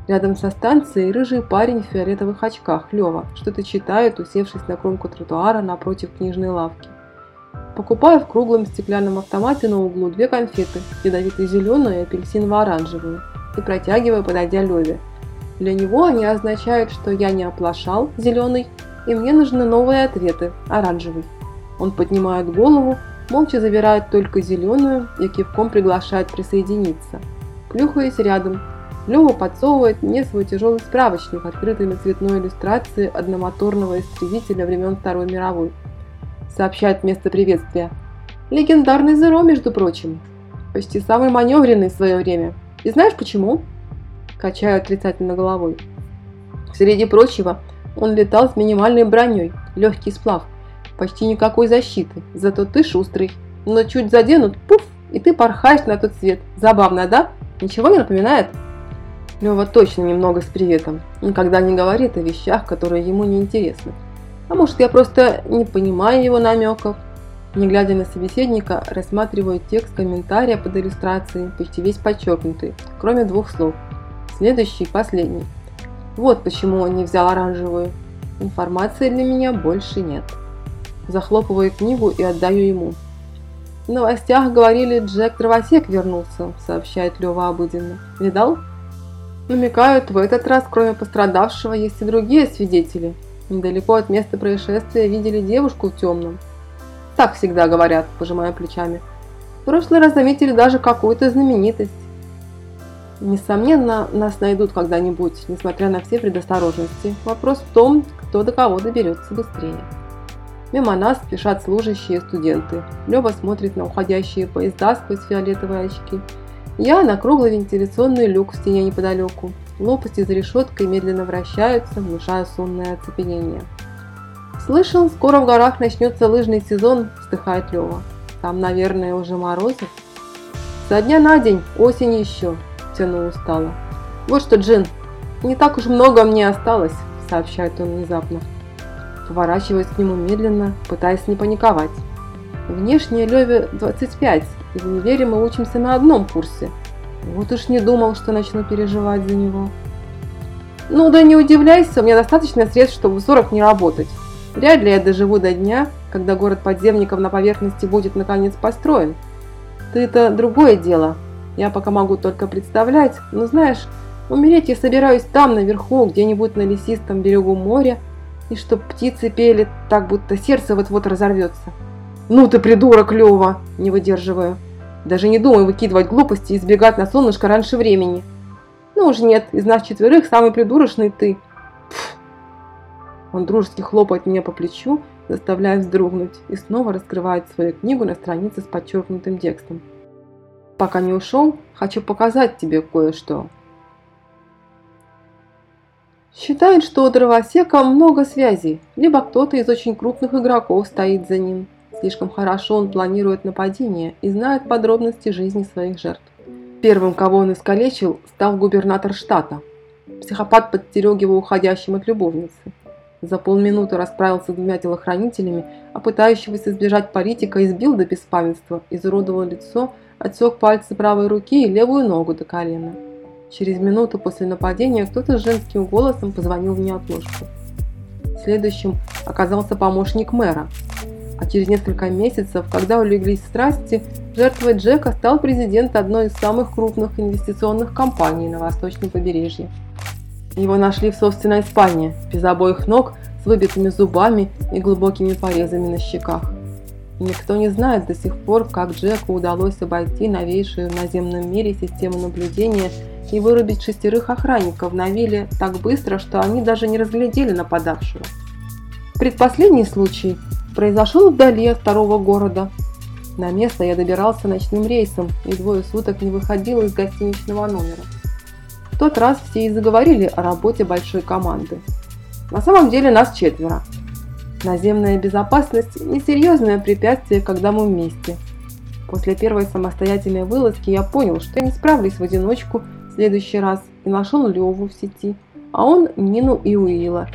Рядом 0.09 0.37
со 0.37 0.51
станцией 0.51 1.13
рыжий 1.13 1.43
парень 1.43 1.83
в 1.83 1.93
фиолетовых 1.93 2.43
очках, 2.43 2.91
Лева, 2.91 3.27
что-то 3.35 3.63
читает, 3.63 4.19
усевшись 4.19 4.67
на 4.67 4.77
кромку 4.79 5.11
тротуара 5.11 5.61
напротив 5.61 6.09
книжной 6.17 6.49
лавки. 6.49 6.89
Покупаю 7.77 8.21
в 8.21 8.27
круглом 8.27 8.65
стеклянном 8.65 9.19
автомате 9.19 9.69
на 9.69 9.83
углу 9.83 10.09
две 10.09 10.29
конфеты, 10.29 10.81
ядовито-зеленую 11.05 11.97
и 11.97 12.03
апельсиново-оранжевую, 12.05 13.21
и 13.59 13.61
протягиваю, 13.61 14.25
подойдя 14.25 14.63
Леве. 14.63 14.99
Для 15.59 15.75
него 15.75 16.05
они 16.05 16.25
означают, 16.25 16.91
что 16.91 17.11
я 17.11 17.33
не 17.33 17.45
оплошал, 17.45 18.09
зеленый, 18.17 18.67
и 19.07 19.15
мне 19.15 19.35
нужны 19.35 19.67
новые 19.67 20.07
ответы, 20.07 20.53
оранжевый. 20.71 21.25
Он 21.79 21.91
поднимает 21.91 22.51
голову, 22.51 22.97
молча 23.31 23.61
забирает 23.61 24.11
только 24.11 24.41
зеленую 24.41 25.09
и 25.21 25.29
кивком 25.29 25.71
приглашает 25.71 26.29
присоединиться. 26.33 27.21
Плюхаясь 27.71 28.19
рядом, 28.19 28.61
Лева 29.07 29.33
подсовывает 29.33 30.03
мне 30.03 30.25
свой 30.25 30.45
тяжелый 30.45 30.79
справочник, 30.79 31.45
открытый 31.45 31.87
на 31.87 31.97
цветной 31.97 32.39
иллюстрации 32.39 33.11
одномоторного 33.13 34.01
истребителя 34.01 34.65
времен 34.65 34.97
Второй 34.97 35.27
мировой 35.27 35.73
сообщает 36.57 37.05
место 37.05 37.31
приветствия. 37.31 37.91
Легендарный 38.51 39.17
Зеро, 39.17 39.43
между 39.43 39.73
прочим. 39.73 40.21
Почти 40.73 41.01
самый 41.01 41.31
маневренный 41.31 41.89
в 41.89 41.93
свое 41.93 42.17
время. 42.17 42.55
И 42.83 42.91
знаешь 42.91 43.15
почему? 43.15 43.63
Качаю 44.39 44.77
отрицательно 44.77 45.35
головой. 45.35 45.77
Среди 46.75 47.07
прочего, 47.07 47.61
он 47.97 48.15
летал 48.15 48.51
с 48.51 48.57
минимальной 48.57 49.05
броней, 49.05 49.53
легкий 49.77 50.11
сплав, 50.11 50.45
почти 50.99 51.27
никакой 51.27 51.69
защиты, 51.69 52.23
зато 52.35 52.65
ты 52.65 52.83
шустрый. 52.83 53.33
Но 53.67 53.83
чуть 53.85 54.11
заденут, 54.11 54.57
пуф, 54.69 54.83
и 55.11 55.19
ты 55.19 55.33
порхаешь 55.33 55.87
на 55.87 55.97
тот 55.97 56.13
свет. 56.21 56.41
Забавно, 56.57 57.07
да? 57.07 57.31
Ничего 57.61 57.89
не 57.89 57.99
напоминает? 57.99 58.49
Лева 59.41 59.67
точно 59.67 60.03
немного 60.03 60.41
с 60.41 60.47
приветом. 60.47 61.01
Никогда 61.23 61.61
не 61.61 61.75
говорит 61.75 62.17
о 62.17 62.21
вещах, 62.21 62.67
которые 62.67 63.07
ему 63.07 63.25
не 63.25 63.41
интересны. 63.41 63.93
А 64.49 64.55
может, 64.55 64.81
я 64.81 64.89
просто 64.89 65.43
не 65.49 65.65
понимаю 65.65 66.23
его 66.23 66.39
намеков. 66.39 66.97
Не 67.55 67.69
глядя 67.69 67.95
на 67.95 68.05
собеседника, 68.05 68.83
рассматриваю 68.89 69.61
текст 69.71 69.95
комментария 69.95 70.57
под 70.57 70.77
иллюстрацией, 70.77 71.51
почти 71.57 71.83
весь 71.83 71.97
подчеркнутый, 71.97 72.75
кроме 73.01 73.25
двух 73.25 73.51
слов. 73.51 73.75
Следующий, 74.37 74.87
последний. 74.87 75.45
Вот 76.17 76.43
почему 76.43 76.81
он 76.81 76.97
не 76.97 77.05
взял 77.05 77.29
оранжевую. 77.29 77.91
Информации 78.41 79.09
для 79.09 79.23
меня 79.23 79.53
больше 79.53 80.01
нет. 80.01 80.25
Захлопываю 81.09 81.71
книгу 81.71 82.11
и 82.11 82.23
отдаю 82.23 82.67
ему. 82.67 82.95
В 83.87 83.93
новостях 83.93 84.53
говорили, 84.53 85.01
Джек 85.01 85.37
Дровосек 85.37 85.89
вернулся, 85.89 86.53
сообщает 86.67 87.21
Лева 87.21 87.49
обыденно. 87.49 87.99
Видал? 88.19 88.59
Намекают, 89.49 90.11
в 90.11 90.17
этот 90.17 90.47
раз, 90.47 90.65
кроме 90.71 90.95
пострадавшего, 90.95 91.75
есть 91.75 92.01
и 92.01 92.05
другие 92.07 92.47
свидетели. 92.47 93.15
Недалеко 93.51 93.95
от 93.95 94.09
места 94.09 94.39
происшествия 94.39 95.07
видели 95.07 95.43
девушку 95.43 95.91
в 95.91 95.97
темном. 95.97 96.39
Так 97.17 97.35
всегда 97.35 97.69
говорят, 97.69 98.07
пожимая 98.19 98.53
плечами. 98.53 99.03
В 99.61 99.65
прошлый 99.67 100.01
раз 100.01 100.15
заметили 100.15 100.53
даже 100.53 100.79
какую-то 100.79 101.31
знаменитость. 101.31 101.91
Несомненно, 103.21 104.09
нас 104.13 104.41
найдут 104.41 104.73
когда-нибудь, 104.73 105.45
несмотря 105.49 105.91
на 105.91 106.01
все 106.01 106.19
предосторожности. 106.19 107.15
Вопрос 107.25 107.59
в 107.59 107.75
том, 107.75 108.05
кто 108.23 108.43
до 108.43 108.53
кого 108.53 108.81
доберется 108.81 109.33
быстрее. 109.35 109.77
Мимо 110.75 110.97
нас 110.97 111.19
спешат 111.19 111.63
служащие 111.63 112.21
студенты. 112.21 112.83
Лева 113.07 113.29
смотрит 113.29 113.77
на 113.77 113.85
уходящие 113.85 114.49
поезда 114.49 114.97
сквозь 114.97 115.25
фиолетовые 115.29 115.85
очки. 115.87 116.21
Я 116.79 117.03
на 117.03 117.17
круглый 117.17 117.53
вентиляционный 117.53 118.27
люк 118.27 118.53
в 118.53 118.57
стене 118.57 118.83
неподалеку. 118.83 119.53
Лопасти 119.79 120.25
за 120.25 120.33
решеткой 120.33 120.89
медленно 120.89 121.25
вращаются, 121.25 122.01
внушая 122.01 122.45
сонное 122.45 122.95
оцепенение. 122.95 123.63
«Слышал, 124.67 125.09
скоро 125.11 125.39
в 125.39 125.47
горах 125.47 125.79
начнется 125.79 126.27
лыжный 126.27 126.61
сезон»,– 126.61 127.09
вздыхает 127.21 127.71
Лева. 127.71 128.03
«Там, 128.43 128.59
наверное, 128.59 129.15
уже 129.15 129.37
морозы». 129.37 129.87
«Со 130.89 131.01
дня 131.01 131.21
на 131.21 131.39
день, 131.39 131.63
осень 131.79 132.15
еще»,– 132.15 132.57
тяну 132.99 133.29
устало. 133.29 133.71
«Вот 134.27 134.43
что, 134.43 134.57
Джин, 134.57 134.87
не 135.45 135.55
так 135.55 135.79
уж 135.79 135.87
много 135.87 136.25
мне 136.25 136.49
осталось»,– 136.49 136.95
сообщает 137.31 137.81
он 137.81 137.95
внезапно. 137.95 138.41
Поворачиваюсь 139.29 139.87
к 139.87 139.99
нему 139.99 140.15
медленно, 140.15 140.73
пытаясь 140.89 141.27
не 141.27 141.37
паниковать. 141.37 141.91
Внешне 142.69 143.27
Леве 143.27 143.69
25, 143.73 144.45
и 144.75 144.79
в 144.79 144.87
универе 144.87 145.27
мы 145.27 145.45
учимся 145.45 145.79
на 145.79 145.95
одном 145.95 146.27
курсе. 146.27 146.71
Вот 147.35 147.51
уж 147.53 147.69
не 147.69 147.81
думал, 147.81 148.15
что 148.15 148.33
начну 148.33 148.65
переживать 148.65 149.27
за 149.29 149.35
него. 149.35 149.69
Ну 150.91 151.11
да 151.11 151.23
не 151.23 151.37
удивляйся, 151.37 152.01
у 152.01 152.05
меня 152.05 152.17
достаточно 152.17 152.67
средств, 152.67 152.99
чтобы 152.99 153.17
в 153.17 153.21
40 153.21 153.53
не 153.53 153.63
работать. 153.63 154.09
Вряд 154.55 154.81
ли 154.81 154.91
я 154.91 155.01
доживу 155.01 155.39
до 155.39 155.53
дня, 155.53 155.89
когда 156.13 156.37
город 156.37 156.61
подземников 156.63 157.19
на 157.19 157.31
поверхности 157.31 157.87
будет 157.87 158.15
наконец 158.15 158.55
построен. 158.61 159.15
Ты-то 159.93 160.31
другое 160.31 160.77
дело. 160.77 161.17
Я 161.57 161.71
пока 161.71 161.91
могу 161.91 162.17
только 162.17 162.47
представлять, 162.47 163.17
но 163.33 163.47
знаешь, 163.47 163.87
умереть 164.29 164.69
я 164.69 164.77
собираюсь 164.77 165.23
там, 165.23 165.55
наверху, 165.55 166.07
где-нибудь 166.07 166.57
на 166.57 166.63
лесистом 166.63 167.23
берегу 167.23 167.55
моря, 167.55 167.99
и 168.51 168.57
чтоб 168.57 168.83
птицы 168.83 169.31
пели 169.31 169.69
так, 169.89 170.09
будто 170.09 170.37
сердце 170.37 170.75
вот-вот 170.75 171.07
разорвется. 171.07 171.73
«Ну 172.29 172.49
ты 172.49 172.59
придурок, 172.59 173.13
Лёва!»– 173.13 173.61
не 173.79 173.91
выдерживаю. 173.91 174.57
Даже 175.05 175.29
не 175.29 175.39
думай 175.39 175.65
выкидывать 175.65 176.09
глупости 176.09 176.55
и 176.55 176.57
избегать 176.57 176.97
на 176.97 177.07
солнышко 177.07 177.47
раньше 177.49 177.77
времени. 177.77 178.23
Ну 178.97 179.07
уж 179.09 179.19
нет, 179.19 179.47
из 179.53 179.67
нас 179.67 179.83
четверых 179.83 180.27
самый 180.27 180.51
придурочный 180.51 181.11
ты. 181.11 181.37
Пф. 181.91 182.17
Он 183.33 183.45
дружески 183.45 183.83
хлопает 183.83 184.25
меня 184.25 184.41
по 184.41 184.53
плечу, 184.53 185.03
заставляя 185.29 185.79
вздрогнуть, 185.79 186.35
и 186.49 186.57
снова 186.57 186.93
раскрывает 186.93 187.45
свою 187.55 187.75
книгу 187.75 188.05
на 188.05 188.15
странице 188.15 188.63
с 188.63 188.65
подчеркнутым 188.65 189.39
текстом. 189.39 189.83
Пока 190.79 191.01
не 191.01 191.13
ушел, 191.13 191.57
хочу 191.75 192.01
показать 192.01 192.57
тебе 192.57 192.81
кое-что. 192.81 193.49
Считает, 196.37 196.83
что 196.83 197.05
у 197.05 197.11
дровосека 197.11 197.85
много 197.85 198.25
связей, 198.25 198.81
либо 198.97 199.21
кто-то 199.21 199.57
из 199.57 199.69
очень 199.69 199.95
крупных 199.95 200.35
игроков 200.35 200.89
стоит 200.89 201.29
за 201.29 201.39
ним. 201.39 201.69
Слишком 202.01 202.29
хорошо 202.29 202.77
он 202.77 202.91
планирует 202.91 203.45
нападение 203.45 204.15
и 204.21 204.29
знает 204.31 204.69
подробности 204.69 205.29
жизни 205.29 205.63
своих 205.63 206.01
жертв. 206.01 206.25
Первым, 206.83 207.15
кого 207.15 207.39
он 207.39 207.53
искалечил, 207.53 208.19
стал 208.35 208.57
губернатор 208.57 209.15
штата. 209.15 209.61
Психопат 210.21 210.73
подстерег 210.73 211.23
его 211.23 211.37
уходящим 211.37 211.95
от 211.95 212.09
любовницы. 212.09 212.53
За 213.23 213.39
полминуты 213.39 213.97
расправился 213.97 214.51
с 214.51 214.55
двумя 214.55 214.77
телохранителями, 214.77 215.65
а 215.93 216.01
пытающегося 216.01 216.73
сбежать 216.73 217.13
политика 217.13 217.65
избил 217.65 217.95
до 217.95 218.05
беспамятства, 218.05 218.83
изуродовал 218.91 219.45
лицо, 219.45 219.93
отсек 220.19 220.57
пальцы 220.57 220.97
правой 220.97 221.29
руки 221.29 221.65
и 221.65 221.69
левую 221.69 222.09
ногу 222.09 222.35
до 222.35 222.45
колена. 222.45 222.93
Через 223.51 223.79
минуту 223.79 224.19
после 224.19 224.47
нападения 224.47 225.07
кто-то 225.07 225.39
женским 225.39 225.87
голосом 225.87 226.33
позвонил 226.33 226.75
в 226.75 226.81
неотложку. 226.81 227.47
Следующим 228.43 228.97
оказался 229.27 229.77
помощник 229.77 230.33
мэра. 230.33 230.69
А 231.39 231.47
через 231.47 231.69
несколько 231.69 232.11
месяцев, 232.11 232.67
когда 232.71 232.99
улеглись 232.99 233.41
страсти, 233.41 234.03
жертвой 234.37 234.75
Джека 234.75 235.13
стал 235.13 235.39
президент 235.39 235.97
одной 235.97 236.27
из 236.27 236.33
самых 236.33 236.75
крупных 236.75 237.19
инвестиционных 237.19 237.93
компаний 237.95 238.49
на 238.49 238.59
восточном 238.59 239.11
побережье. 239.11 239.69
Его 240.57 240.77
нашли 240.77 241.11
в 241.11 241.17
собственной 241.17 241.63
спальне, 241.63 242.15
без 242.33 242.45
обоих 242.45 242.87
ног, 242.87 243.15
с 243.43 243.47
выбитыми 243.47 243.89
зубами 243.89 244.51
и 244.73 244.81
глубокими 244.81 245.35
порезами 245.35 245.89
на 245.89 245.99
щеках. 245.99 246.51
Никто 247.21 247.57
не 247.57 247.69
знает 247.69 248.07
до 248.07 248.15
сих 248.15 248.37
пор, 248.37 248.69
как 248.69 248.93
Джеку 248.93 249.35
удалось 249.35 249.81
обойти 249.81 250.29
новейшую 250.29 250.91
в 250.91 250.97
наземном 250.97 251.51
мире 251.51 251.75
систему 251.75 252.19
наблюдения 252.19 252.91
и 253.33 253.41
вырубить 253.41 253.83
шестерых 253.83 254.31
охранников 254.31 254.93
на 254.93 255.09
вилле 255.11 255.49
так 255.59 255.79
быстро, 255.79 256.19
что 256.19 256.41
они 256.41 256.63
даже 256.63 256.87
не 256.87 256.99
разглядели 256.99 257.53
нападавшего. 257.53 258.25
Предпоследний 259.15 259.87
случай 259.87 260.37
произошел 260.75 261.31
вдали 261.31 261.69
от 261.69 261.79
второго 261.79 262.19
города. 262.19 262.71
На 263.39 263.51
место 263.51 263.85
я 263.85 263.97
добирался 263.97 264.49
ночным 264.49 264.87
рейсом 264.87 265.29
и 265.45 265.55
двое 265.55 265.83
суток 265.83 266.23
не 266.23 266.31
выходил 266.31 266.83
из 266.83 266.93
гостиничного 266.93 267.67
номера. 267.67 268.03
В 268.93 268.99
тот 268.99 269.19
раз 269.19 269.39
все 269.51 269.67
и 269.67 269.71
заговорили 269.71 270.31
о 270.35 270.43
работе 270.43 270.85
большой 270.85 271.23
команды. 271.23 271.81
На 272.51 272.61
самом 272.61 272.91
деле 272.91 273.11
нас 273.11 273.37
четверо. 273.37 273.83
Наземная 274.63 275.19
безопасность– 275.19 276.01
несерьезное 276.01 276.79
препятствие, 276.79 277.41
когда 277.41 277.73
мы 277.73 277.87
вместе. 277.87 278.37
После 279.09 279.35
первой 279.35 279.67
самостоятельной 279.67 280.45
вылазки 280.45 280.91
я 280.91 281.03
понял, 281.03 281.41
что 281.41 281.61
я 281.61 281.67
не 281.67 281.73
справлюсь 281.73 282.15
в 282.15 282.23
одиночку 282.23 282.83
следующий 283.15 283.61
раз 283.61 283.83
и 284.05 284.11
нашел 284.11 284.47
Леву 284.47 284.89
в 284.89 284.93
сети, 284.93 285.35
а 285.73 285.85
он 285.85 286.09
Нину 286.17 286.61
и 286.63 286.77
Уилла. 286.77 287.29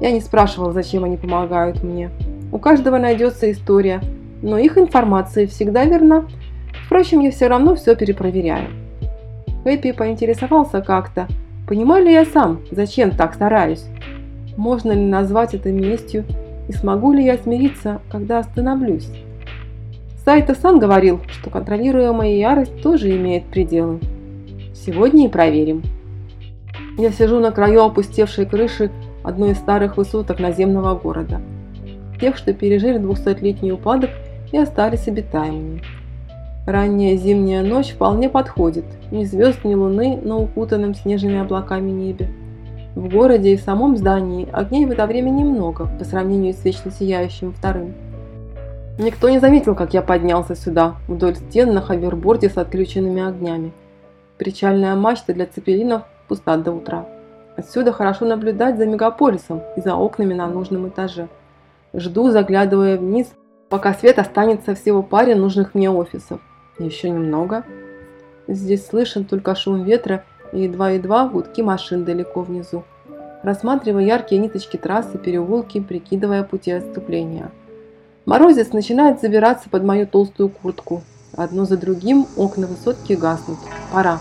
Я 0.00 0.12
не 0.12 0.20
спрашивал, 0.20 0.72
зачем 0.72 1.04
они 1.04 1.16
помогают 1.16 1.82
мне. 1.82 2.10
У 2.52 2.58
каждого 2.58 2.98
найдется 2.98 3.50
история, 3.50 4.00
но 4.42 4.58
их 4.58 4.78
информация 4.78 5.46
всегда 5.46 5.84
верна. 5.84 6.24
Впрочем, 6.86 7.20
я 7.20 7.30
все 7.30 7.48
равно 7.48 7.74
все 7.74 7.94
перепроверяю. 7.94 8.68
Хэппи 9.64 9.92
поинтересовался 9.92 10.80
как-то, 10.80 11.26
понимаю 11.66 12.04
ли 12.04 12.12
я 12.12 12.24
сам, 12.24 12.60
зачем 12.70 13.10
так 13.10 13.34
стараюсь. 13.34 13.84
Можно 14.56 14.92
ли 14.92 15.04
назвать 15.04 15.54
это 15.54 15.70
местью 15.70 16.24
и 16.68 16.72
смогу 16.72 17.12
ли 17.12 17.24
я 17.24 17.36
смириться, 17.36 18.00
когда 18.10 18.38
остановлюсь? 18.38 19.08
Сайта-сан 20.24 20.78
говорил, 20.78 21.20
что 21.28 21.50
контролируемая 21.50 22.36
ярость 22.36 22.82
тоже 22.82 23.16
имеет 23.16 23.44
пределы. 23.44 24.00
Сегодня 24.84 25.26
и 25.26 25.28
проверим. 25.28 25.82
Я 26.98 27.10
сижу 27.10 27.40
на 27.40 27.50
краю 27.50 27.82
опустевшей 27.82 28.46
крыши 28.46 28.90
одной 29.24 29.50
из 29.50 29.56
старых 29.58 29.96
высоток 29.96 30.38
наземного 30.38 30.94
города. 30.94 31.40
Тех, 32.20 32.36
что 32.36 32.52
пережили 32.52 32.98
двухсотлетний 32.98 33.72
упадок 33.72 34.10
и 34.52 34.56
остались 34.56 35.08
обитаемыми. 35.08 35.82
Ранняя 36.64 37.16
зимняя 37.16 37.64
ночь 37.64 37.90
вполне 37.90 38.28
подходит. 38.28 38.84
Ни 39.10 39.24
звезд, 39.24 39.64
ни 39.64 39.74
луны 39.74 40.16
на 40.22 40.36
укутанном 40.36 40.94
снежными 40.94 41.38
облаками 41.38 41.90
небе. 41.90 42.28
В 42.94 43.08
городе 43.08 43.54
и 43.54 43.56
в 43.56 43.62
самом 43.62 43.96
здании 43.96 44.48
огней 44.52 44.86
в 44.86 44.90
это 44.92 45.06
время 45.06 45.30
немного 45.30 45.88
по 45.98 46.04
сравнению 46.04 46.54
с 46.54 46.64
вечно 46.64 46.92
сияющим 46.92 47.52
вторым. 47.52 47.94
Никто 48.98 49.28
не 49.28 49.40
заметил, 49.40 49.74
как 49.74 49.92
я 49.92 50.02
поднялся 50.02 50.54
сюда, 50.54 50.96
вдоль 51.08 51.34
стен 51.34 51.74
на 51.74 51.80
хаверборде 51.80 52.48
с 52.48 52.56
отключенными 52.56 53.22
огнями. 53.26 53.72
Причальная 54.38 54.94
мачта 54.94 55.34
для 55.34 55.46
цепелинов 55.46 56.02
пуста 56.28 56.56
до 56.56 56.72
утра. 56.72 57.06
Отсюда 57.56 57.92
хорошо 57.92 58.24
наблюдать 58.24 58.78
за 58.78 58.86
мегаполисом 58.86 59.62
и 59.76 59.80
за 59.80 59.96
окнами 59.96 60.32
на 60.32 60.46
нужном 60.46 60.88
этаже. 60.88 61.28
Жду, 61.92 62.30
заглядывая 62.30 62.96
вниз, 62.96 63.32
пока 63.68 63.92
свет 63.94 64.20
останется 64.20 64.76
всего 64.76 65.02
паре 65.02 65.34
нужных 65.34 65.74
мне 65.74 65.90
офисов. 65.90 66.40
Еще 66.78 67.10
немного. 67.10 67.64
Здесь 68.46 68.86
слышен 68.86 69.24
только 69.24 69.56
шум 69.56 69.82
ветра 69.82 70.24
и 70.52 70.62
едва-едва 70.62 71.26
гудки 71.28 71.60
машин 71.60 72.04
далеко 72.04 72.42
внизу. 72.42 72.84
Рассматривая 73.42 74.04
яркие 74.04 74.40
ниточки 74.40 74.76
трассы, 74.76 75.18
переулки, 75.18 75.80
прикидывая 75.80 76.44
пути 76.44 76.70
отступления. 76.70 77.50
Морозец 78.24 78.72
начинает 78.72 79.20
забираться 79.20 79.68
под 79.68 79.82
мою 79.84 80.06
толстую 80.06 80.48
куртку. 80.48 81.02
Одно 81.38 81.66
за 81.66 81.76
другим 81.76 82.26
окна 82.36 82.66
высотки 82.66 83.12
гаснут. 83.12 83.58
Пора. 83.92 84.18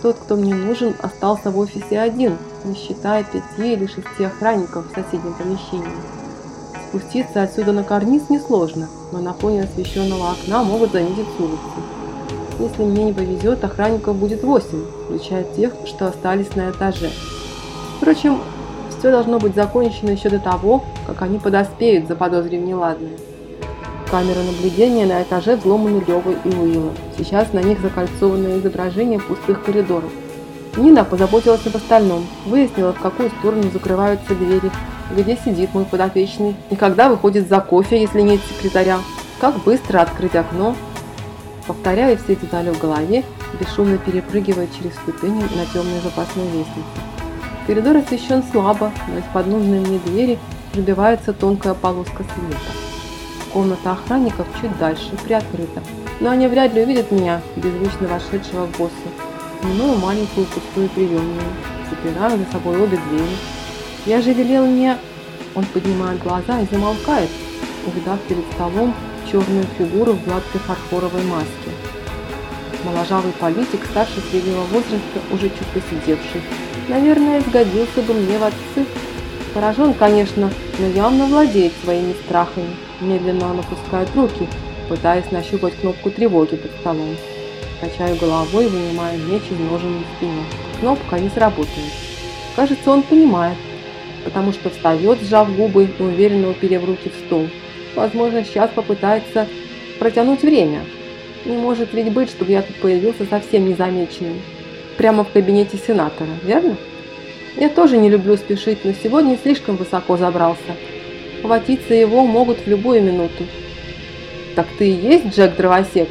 Тот, 0.00 0.16
кто 0.16 0.36
мне 0.36 0.54
нужен, 0.54 0.94
остался 1.02 1.50
в 1.50 1.58
офисе 1.58 2.00
один, 2.00 2.38
не 2.64 2.74
считая 2.74 3.24
пяти 3.24 3.74
или 3.74 3.84
шести 3.84 4.24
охранников 4.24 4.86
в 4.86 4.94
соседнем 4.94 5.34
помещении. 5.34 5.92
Спуститься 6.88 7.42
отсюда 7.42 7.72
на 7.72 7.84
карниз 7.84 8.30
несложно, 8.30 8.88
но 9.12 9.18
на 9.18 9.34
фоне 9.34 9.64
освещенного 9.64 10.30
окна 10.30 10.62
могут 10.62 10.92
заметить 10.92 11.26
с 11.36 11.40
улицы. 11.40 11.60
Если 12.58 12.84
мне 12.84 13.04
не 13.04 13.12
повезет, 13.12 13.62
охранников 13.62 14.16
будет 14.16 14.42
восемь, 14.42 14.86
включая 15.04 15.44
тех, 15.44 15.74
что 15.84 16.06
остались 16.06 16.56
на 16.56 16.70
этаже. 16.70 17.10
Впрочем, 17.98 18.40
все 18.98 19.10
должно 19.10 19.38
быть 19.38 19.54
закончено 19.54 20.08
еще 20.08 20.30
до 20.30 20.38
того, 20.38 20.84
как 21.06 21.20
они 21.20 21.38
подоспеют, 21.38 22.08
заподозрив 22.08 22.62
неладное. 22.62 23.18
Камеры 24.10 24.42
наблюдения 24.42 25.06
на 25.06 25.22
этаже 25.22 25.54
взломаны 25.54 26.02
Левой 26.04 26.36
и 26.44 26.48
Уиллом. 26.48 26.96
Сейчас 27.16 27.52
на 27.52 27.60
них 27.60 27.78
закольцованное 27.80 28.58
изображение 28.58 29.20
пустых 29.20 29.62
коридоров. 29.64 30.10
Нина 30.76 31.04
позаботилась 31.04 31.64
об 31.64 31.76
остальном, 31.76 32.26
выяснила, 32.44 32.92
в 32.92 32.98
какую 32.98 33.30
сторону 33.30 33.70
закрываются 33.72 34.34
двери, 34.34 34.72
где 35.16 35.36
сидит 35.36 35.72
мой 35.74 35.84
подопечный 35.84 36.56
и 36.70 36.74
когда 36.74 37.08
выходит 37.08 37.48
за 37.48 37.60
кофе, 37.60 38.00
если 38.00 38.22
нет 38.22 38.40
секретаря, 38.48 38.98
как 39.40 39.62
быстро 39.62 40.00
открыть 40.00 40.34
окно. 40.34 40.74
Повторяю 41.68 42.18
все 42.18 42.34
детали 42.34 42.70
в 42.70 42.80
голове, 42.80 43.22
бесшумно 43.60 43.96
перепрыгивая 43.96 44.66
через 44.76 44.94
ступени 44.94 45.42
на 45.54 45.66
темной 45.72 46.00
запасной 46.02 46.46
лестнице. 46.46 47.00
Коридор 47.64 47.98
освещен 47.98 48.42
слабо, 48.50 48.90
но 49.06 49.18
из-под 49.20 49.46
нужной 49.46 49.78
мне 49.78 50.00
двери 50.04 50.36
пробивается 50.72 51.32
тонкая 51.32 51.74
полоска 51.74 52.24
света. 52.24 52.89
Комната 53.52 53.92
охранников 53.92 54.46
чуть 54.60 54.76
дальше, 54.78 55.10
приоткрыта, 55.24 55.82
но 56.20 56.30
они 56.30 56.46
вряд 56.46 56.72
ли 56.72 56.82
увидят 56.82 57.10
меня, 57.10 57.42
беззвучно 57.56 58.06
вошедшего 58.06 58.66
в 58.66 58.78
босса. 58.78 58.94
Миную 59.64 59.98
маленькую 59.98 60.46
пустую 60.46 60.88
приемную, 60.90 61.42
запираю 61.90 62.38
за 62.38 62.52
собой 62.52 62.80
обе 62.80 62.98
двери. 63.08 63.36
Я 64.06 64.22
же 64.22 64.32
велел 64.32 64.66
мне... 64.66 64.96
Он 65.56 65.64
поднимает 65.64 66.22
глаза 66.22 66.60
и 66.60 66.66
замолкает, 66.70 67.28
увидав 67.84 68.20
перед 68.28 68.44
столом 68.52 68.94
черную 69.30 69.64
фигуру 69.76 70.12
в 70.12 70.24
гладкой 70.24 70.60
фарфоровой 70.60 71.24
маске. 71.24 71.70
Моложавый 72.84 73.32
политик 73.32 73.84
старше 73.90 74.20
среднего 74.30 74.60
возраста, 74.60 75.20
уже 75.32 75.48
чуть 75.48 75.66
посидевший. 75.74 76.42
Наверное, 76.88 77.40
сгодился 77.40 78.00
бы 78.02 78.14
мне 78.14 78.38
в 78.38 78.44
отцы. 78.44 78.86
Поражен, 79.52 79.92
конечно, 79.94 80.50
но 80.78 80.86
явно 80.86 81.26
владеет 81.26 81.72
своими 81.82 82.14
страхами. 82.24 82.76
Медленно 83.00 83.50
он 83.50 83.60
опускает 83.60 84.08
руки, 84.14 84.46
пытаясь 84.88 85.30
нащупать 85.30 85.74
кнопку 85.76 86.10
тревоги 86.10 86.56
под 86.56 86.70
столом. 86.80 87.16
Качаю 87.80 88.16
головой, 88.16 88.68
вынимая 88.68 89.16
меч 89.16 89.42
из 89.50 89.58
ножен 89.58 89.98
на 89.98 90.04
спине. 90.16 90.44
Кнопка 90.80 91.18
не 91.18 91.30
сработает. 91.30 91.92
Кажется, 92.54 92.90
он 92.90 93.02
понимает, 93.02 93.56
потому 94.24 94.52
что 94.52 94.68
встает, 94.68 95.20
сжав 95.22 95.54
губы 95.56 95.84
и 95.84 96.02
уверенно 96.02 96.50
уперев 96.50 96.84
руки 96.84 97.08
в 97.10 97.26
стол. 97.26 97.48
Возможно, 97.94 98.44
сейчас 98.44 98.70
попытается 98.70 99.46
протянуть 99.98 100.42
время. 100.42 100.80
Не 101.46 101.56
может 101.56 101.94
ведь 101.94 102.12
быть, 102.12 102.28
чтобы 102.28 102.52
я 102.52 102.60
тут 102.60 102.76
появился 102.76 103.24
совсем 103.24 103.68
незамеченным. 103.68 104.40
Прямо 104.98 105.24
в 105.24 105.30
кабинете 105.30 105.78
сенатора, 105.78 106.28
верно? 106.42 106.76
Я 107.56 107.70
тоже 107.70 107.96
не 107.96 108.10
люблю 108.10 108.36
спешить, 108.36 108.84
но 108.84 108.92
сегодня 108.92 109.38
слишком 109.42 109.76
высоко 109.76 110.18
забрался. 110.18 110.76
Хватиться 111.42 111.94
его 111.94 112.26
могут 112.26 112.58
в 112.58 112.66
любую 112.66 113.02
минуту. 113.02 113.44
Так 114.54 114.66
ты 114.78 114.90
и 114.90 114.92
есть 114.92 115.34
Джек 115.34 115.56
Дровосек? 115.56 116.08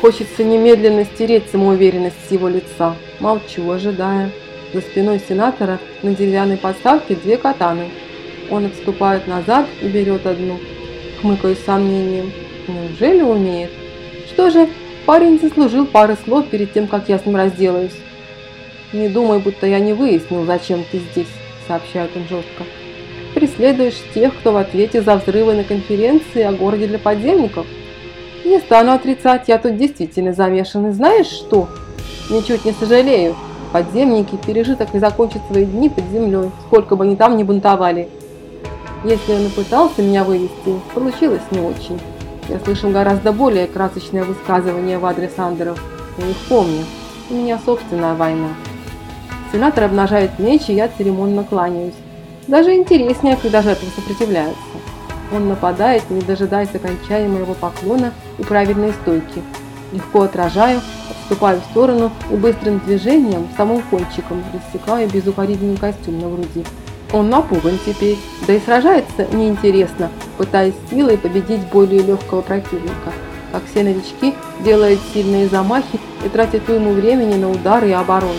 Хочется 0.00 0.44
немедленно 0.44 1.04
стереть 1.04 1.50
самоуверенность 1.50 2.28
с 2.28 2.30
его 2.30 2.48
лица. 2.48 2.94
Молчу, 3.18 3.68
ожидая. 3.70 4.30
За 4.72 4.80
спиной 4.80 5.20
сенатора 5.28 5.80
на 6.02 6.14
деревянной 6.14 6.56
подставке 6.56 7.16
две 7.16 7.36
катаны. 7.36 7.90
Он 8.48 8.66
отступает 8.66 9.26
назад 9.26 9.66
и 9.82 9.88
берет 9.88 10.24
одну. 10.26 10.58
Хмыкаю 11.20 11.56
с 11.56 11.64
сомнением. 11.64 12.32
Неужели 12.68 13.22
умеет? 13.22 13.70
Что 14.28 14.50
же, 14.50 14.68
парень 15.04 15.40
заслужил 15.40 15.84
пары 15.86 16.16
слов 16.24 16.46
перед 16.46 16.72
тем, 16.72 16.86
как 16.86 17.08
я 17.08 17.18
с 17.18 17.26
ним 17.26 17.36
разделаюсь. 17.36 17.96
Не 18.92 19.08
думай, 19.08 19.40
будто 19.40 19.66
я 19.66 19.80
не 19.80 19.92
выяснил, 19.92 20.44
зачем 20.44 20.84
ты 20.90 20.98
здесь, 20.98 21.28
сообщает 21.66 22.10
он 22.16 22.22
жестко 22.28 22.64
преследуешь 23.34 24.00
тех, 24.14 24.38
кто 24.38 24.52
в 24.52 24.56
ответе 24.56 25.02
за 25.02 25.16
взрывы 25.16 25.54
на 25.54 25.64
конференции 25.64 26.42
о 26.42 26.52
городе 26.52 26.86
для 26.86 26.98
подземников? 26.98 27.66
Не 28.44 28.58
стану 28.58 28.92
отрицать, 28.92 29.48
я 29.48 29.58
тут 29.58 29.76
действительно 29.76 30.32
замешан, 30.32 30.88
и 30.88 30.92
знаешь 30.92 31.26
что? 31.26 31.68
Ничуть 32.30 32.64
не 32.64 32.72
сожалею. 32.72 33.36
Подземники 33.72 34.36
пережиток 34.44 34.94
и 34.94 34.98
закончат 34.98 35.42
свои 35.50 35.64
дни 35.64 35.88
под 35.88 36.04
землей, 36.10 36.50
сколько 36.66 36.96
бы 36.96 37.04
они 37.04 37.16
там 37.16 37.36
ни 37.36 37.42
бунтовали. 37.44 38.08
Если 39.04 39.32
он 39.32 39.46
и 39.46 39.48
пытался 39.48 40.02
меня 40.02 40.24
вывести, 40.24 40.74
получилось 40.94 41.42
не 41.50 41.60
очень. 41.60 42.00
Я 42.48 42.58
слышал 42.58 42.90
гораздо 42.90 43.32
более 43.32 43.66
красочное 43.66 44.24
высказывание 44.24 44.98
в 44.98 45.06
адрес 45.06 45.38
Андеров. 45.38 45.80
Я 46.18 46.26
их 46.28 46.36
помню. 46.48 46.84
У 47.30 47.34
меня 47.34 47.60
собственная 47.64 48.14
война. 48.14 48.48
Сенатор 49.52 49.84
обнажает 49.84 50.38
меч, 50.38 50.62
и 50.68 50.74
я 50.74 50.88
церемонно 50.88 51.44
кланяюсь. 51.44 51.94
Даже 52.50 52.74
интереснее, 52.74 53.36
когда 53.36 53.62
жертва 53.62 53.86
сопротивляется. 53.94 54.58
Он 55.32 55.48
нападает, 55.48 56.10
не 56.10 56.20
дожидаясь 56.20 56.74
окончания 56.74 57.28
моего 57.28 57.54
поклона 57.54 58.12
и 58.38 58.42
правильной 58.42 58.92
стойки. 58.92 59.40
Легко 59.92 60.22
отражаю, 60.22 60.80
отступаю 61.08 61.60
в 61.60 61.64
сторону 61.70 62.10
и 62.28 62.34
быстрым 62.34 62.80
движением, 62.80 63.46
самым 63.56 63.82
кончиком, 63.82 64.42
рассекаю 64.52 65.08
безукоризненный 65.08 65.76
костюм 65.76 66.18
на 66.18 66.28
груди. 66.28 66.64
Он 67.12 67.30
напуган 67.30 67.78
теперь, 67.86 68.18
да 68.48 68.54
и 68.54 68.58
сражается 68.58 69.28
неинтересно, 69.32 70.10
пытаясь 70.36 70.74
силой 70.90 71.18
победить 71.18 71.68
более 71.72 72.02
легкого 72.02 72.40
противника. 72.40 73.12
Как 73.52 73.62
все 73.70 73.84
новички, 73.84 74.34
делает 74.64 74.98
сильные 75.14 75.46
замахи 75.46 76.00
и 76.24 76.28
тратит 76.28 76.68
уйму 76.68 76.94
времени 76.94 77.34
на 77.34 77.48
удары 77.48 77.90
и 77.90 77.92
оборону. 77.92 78.34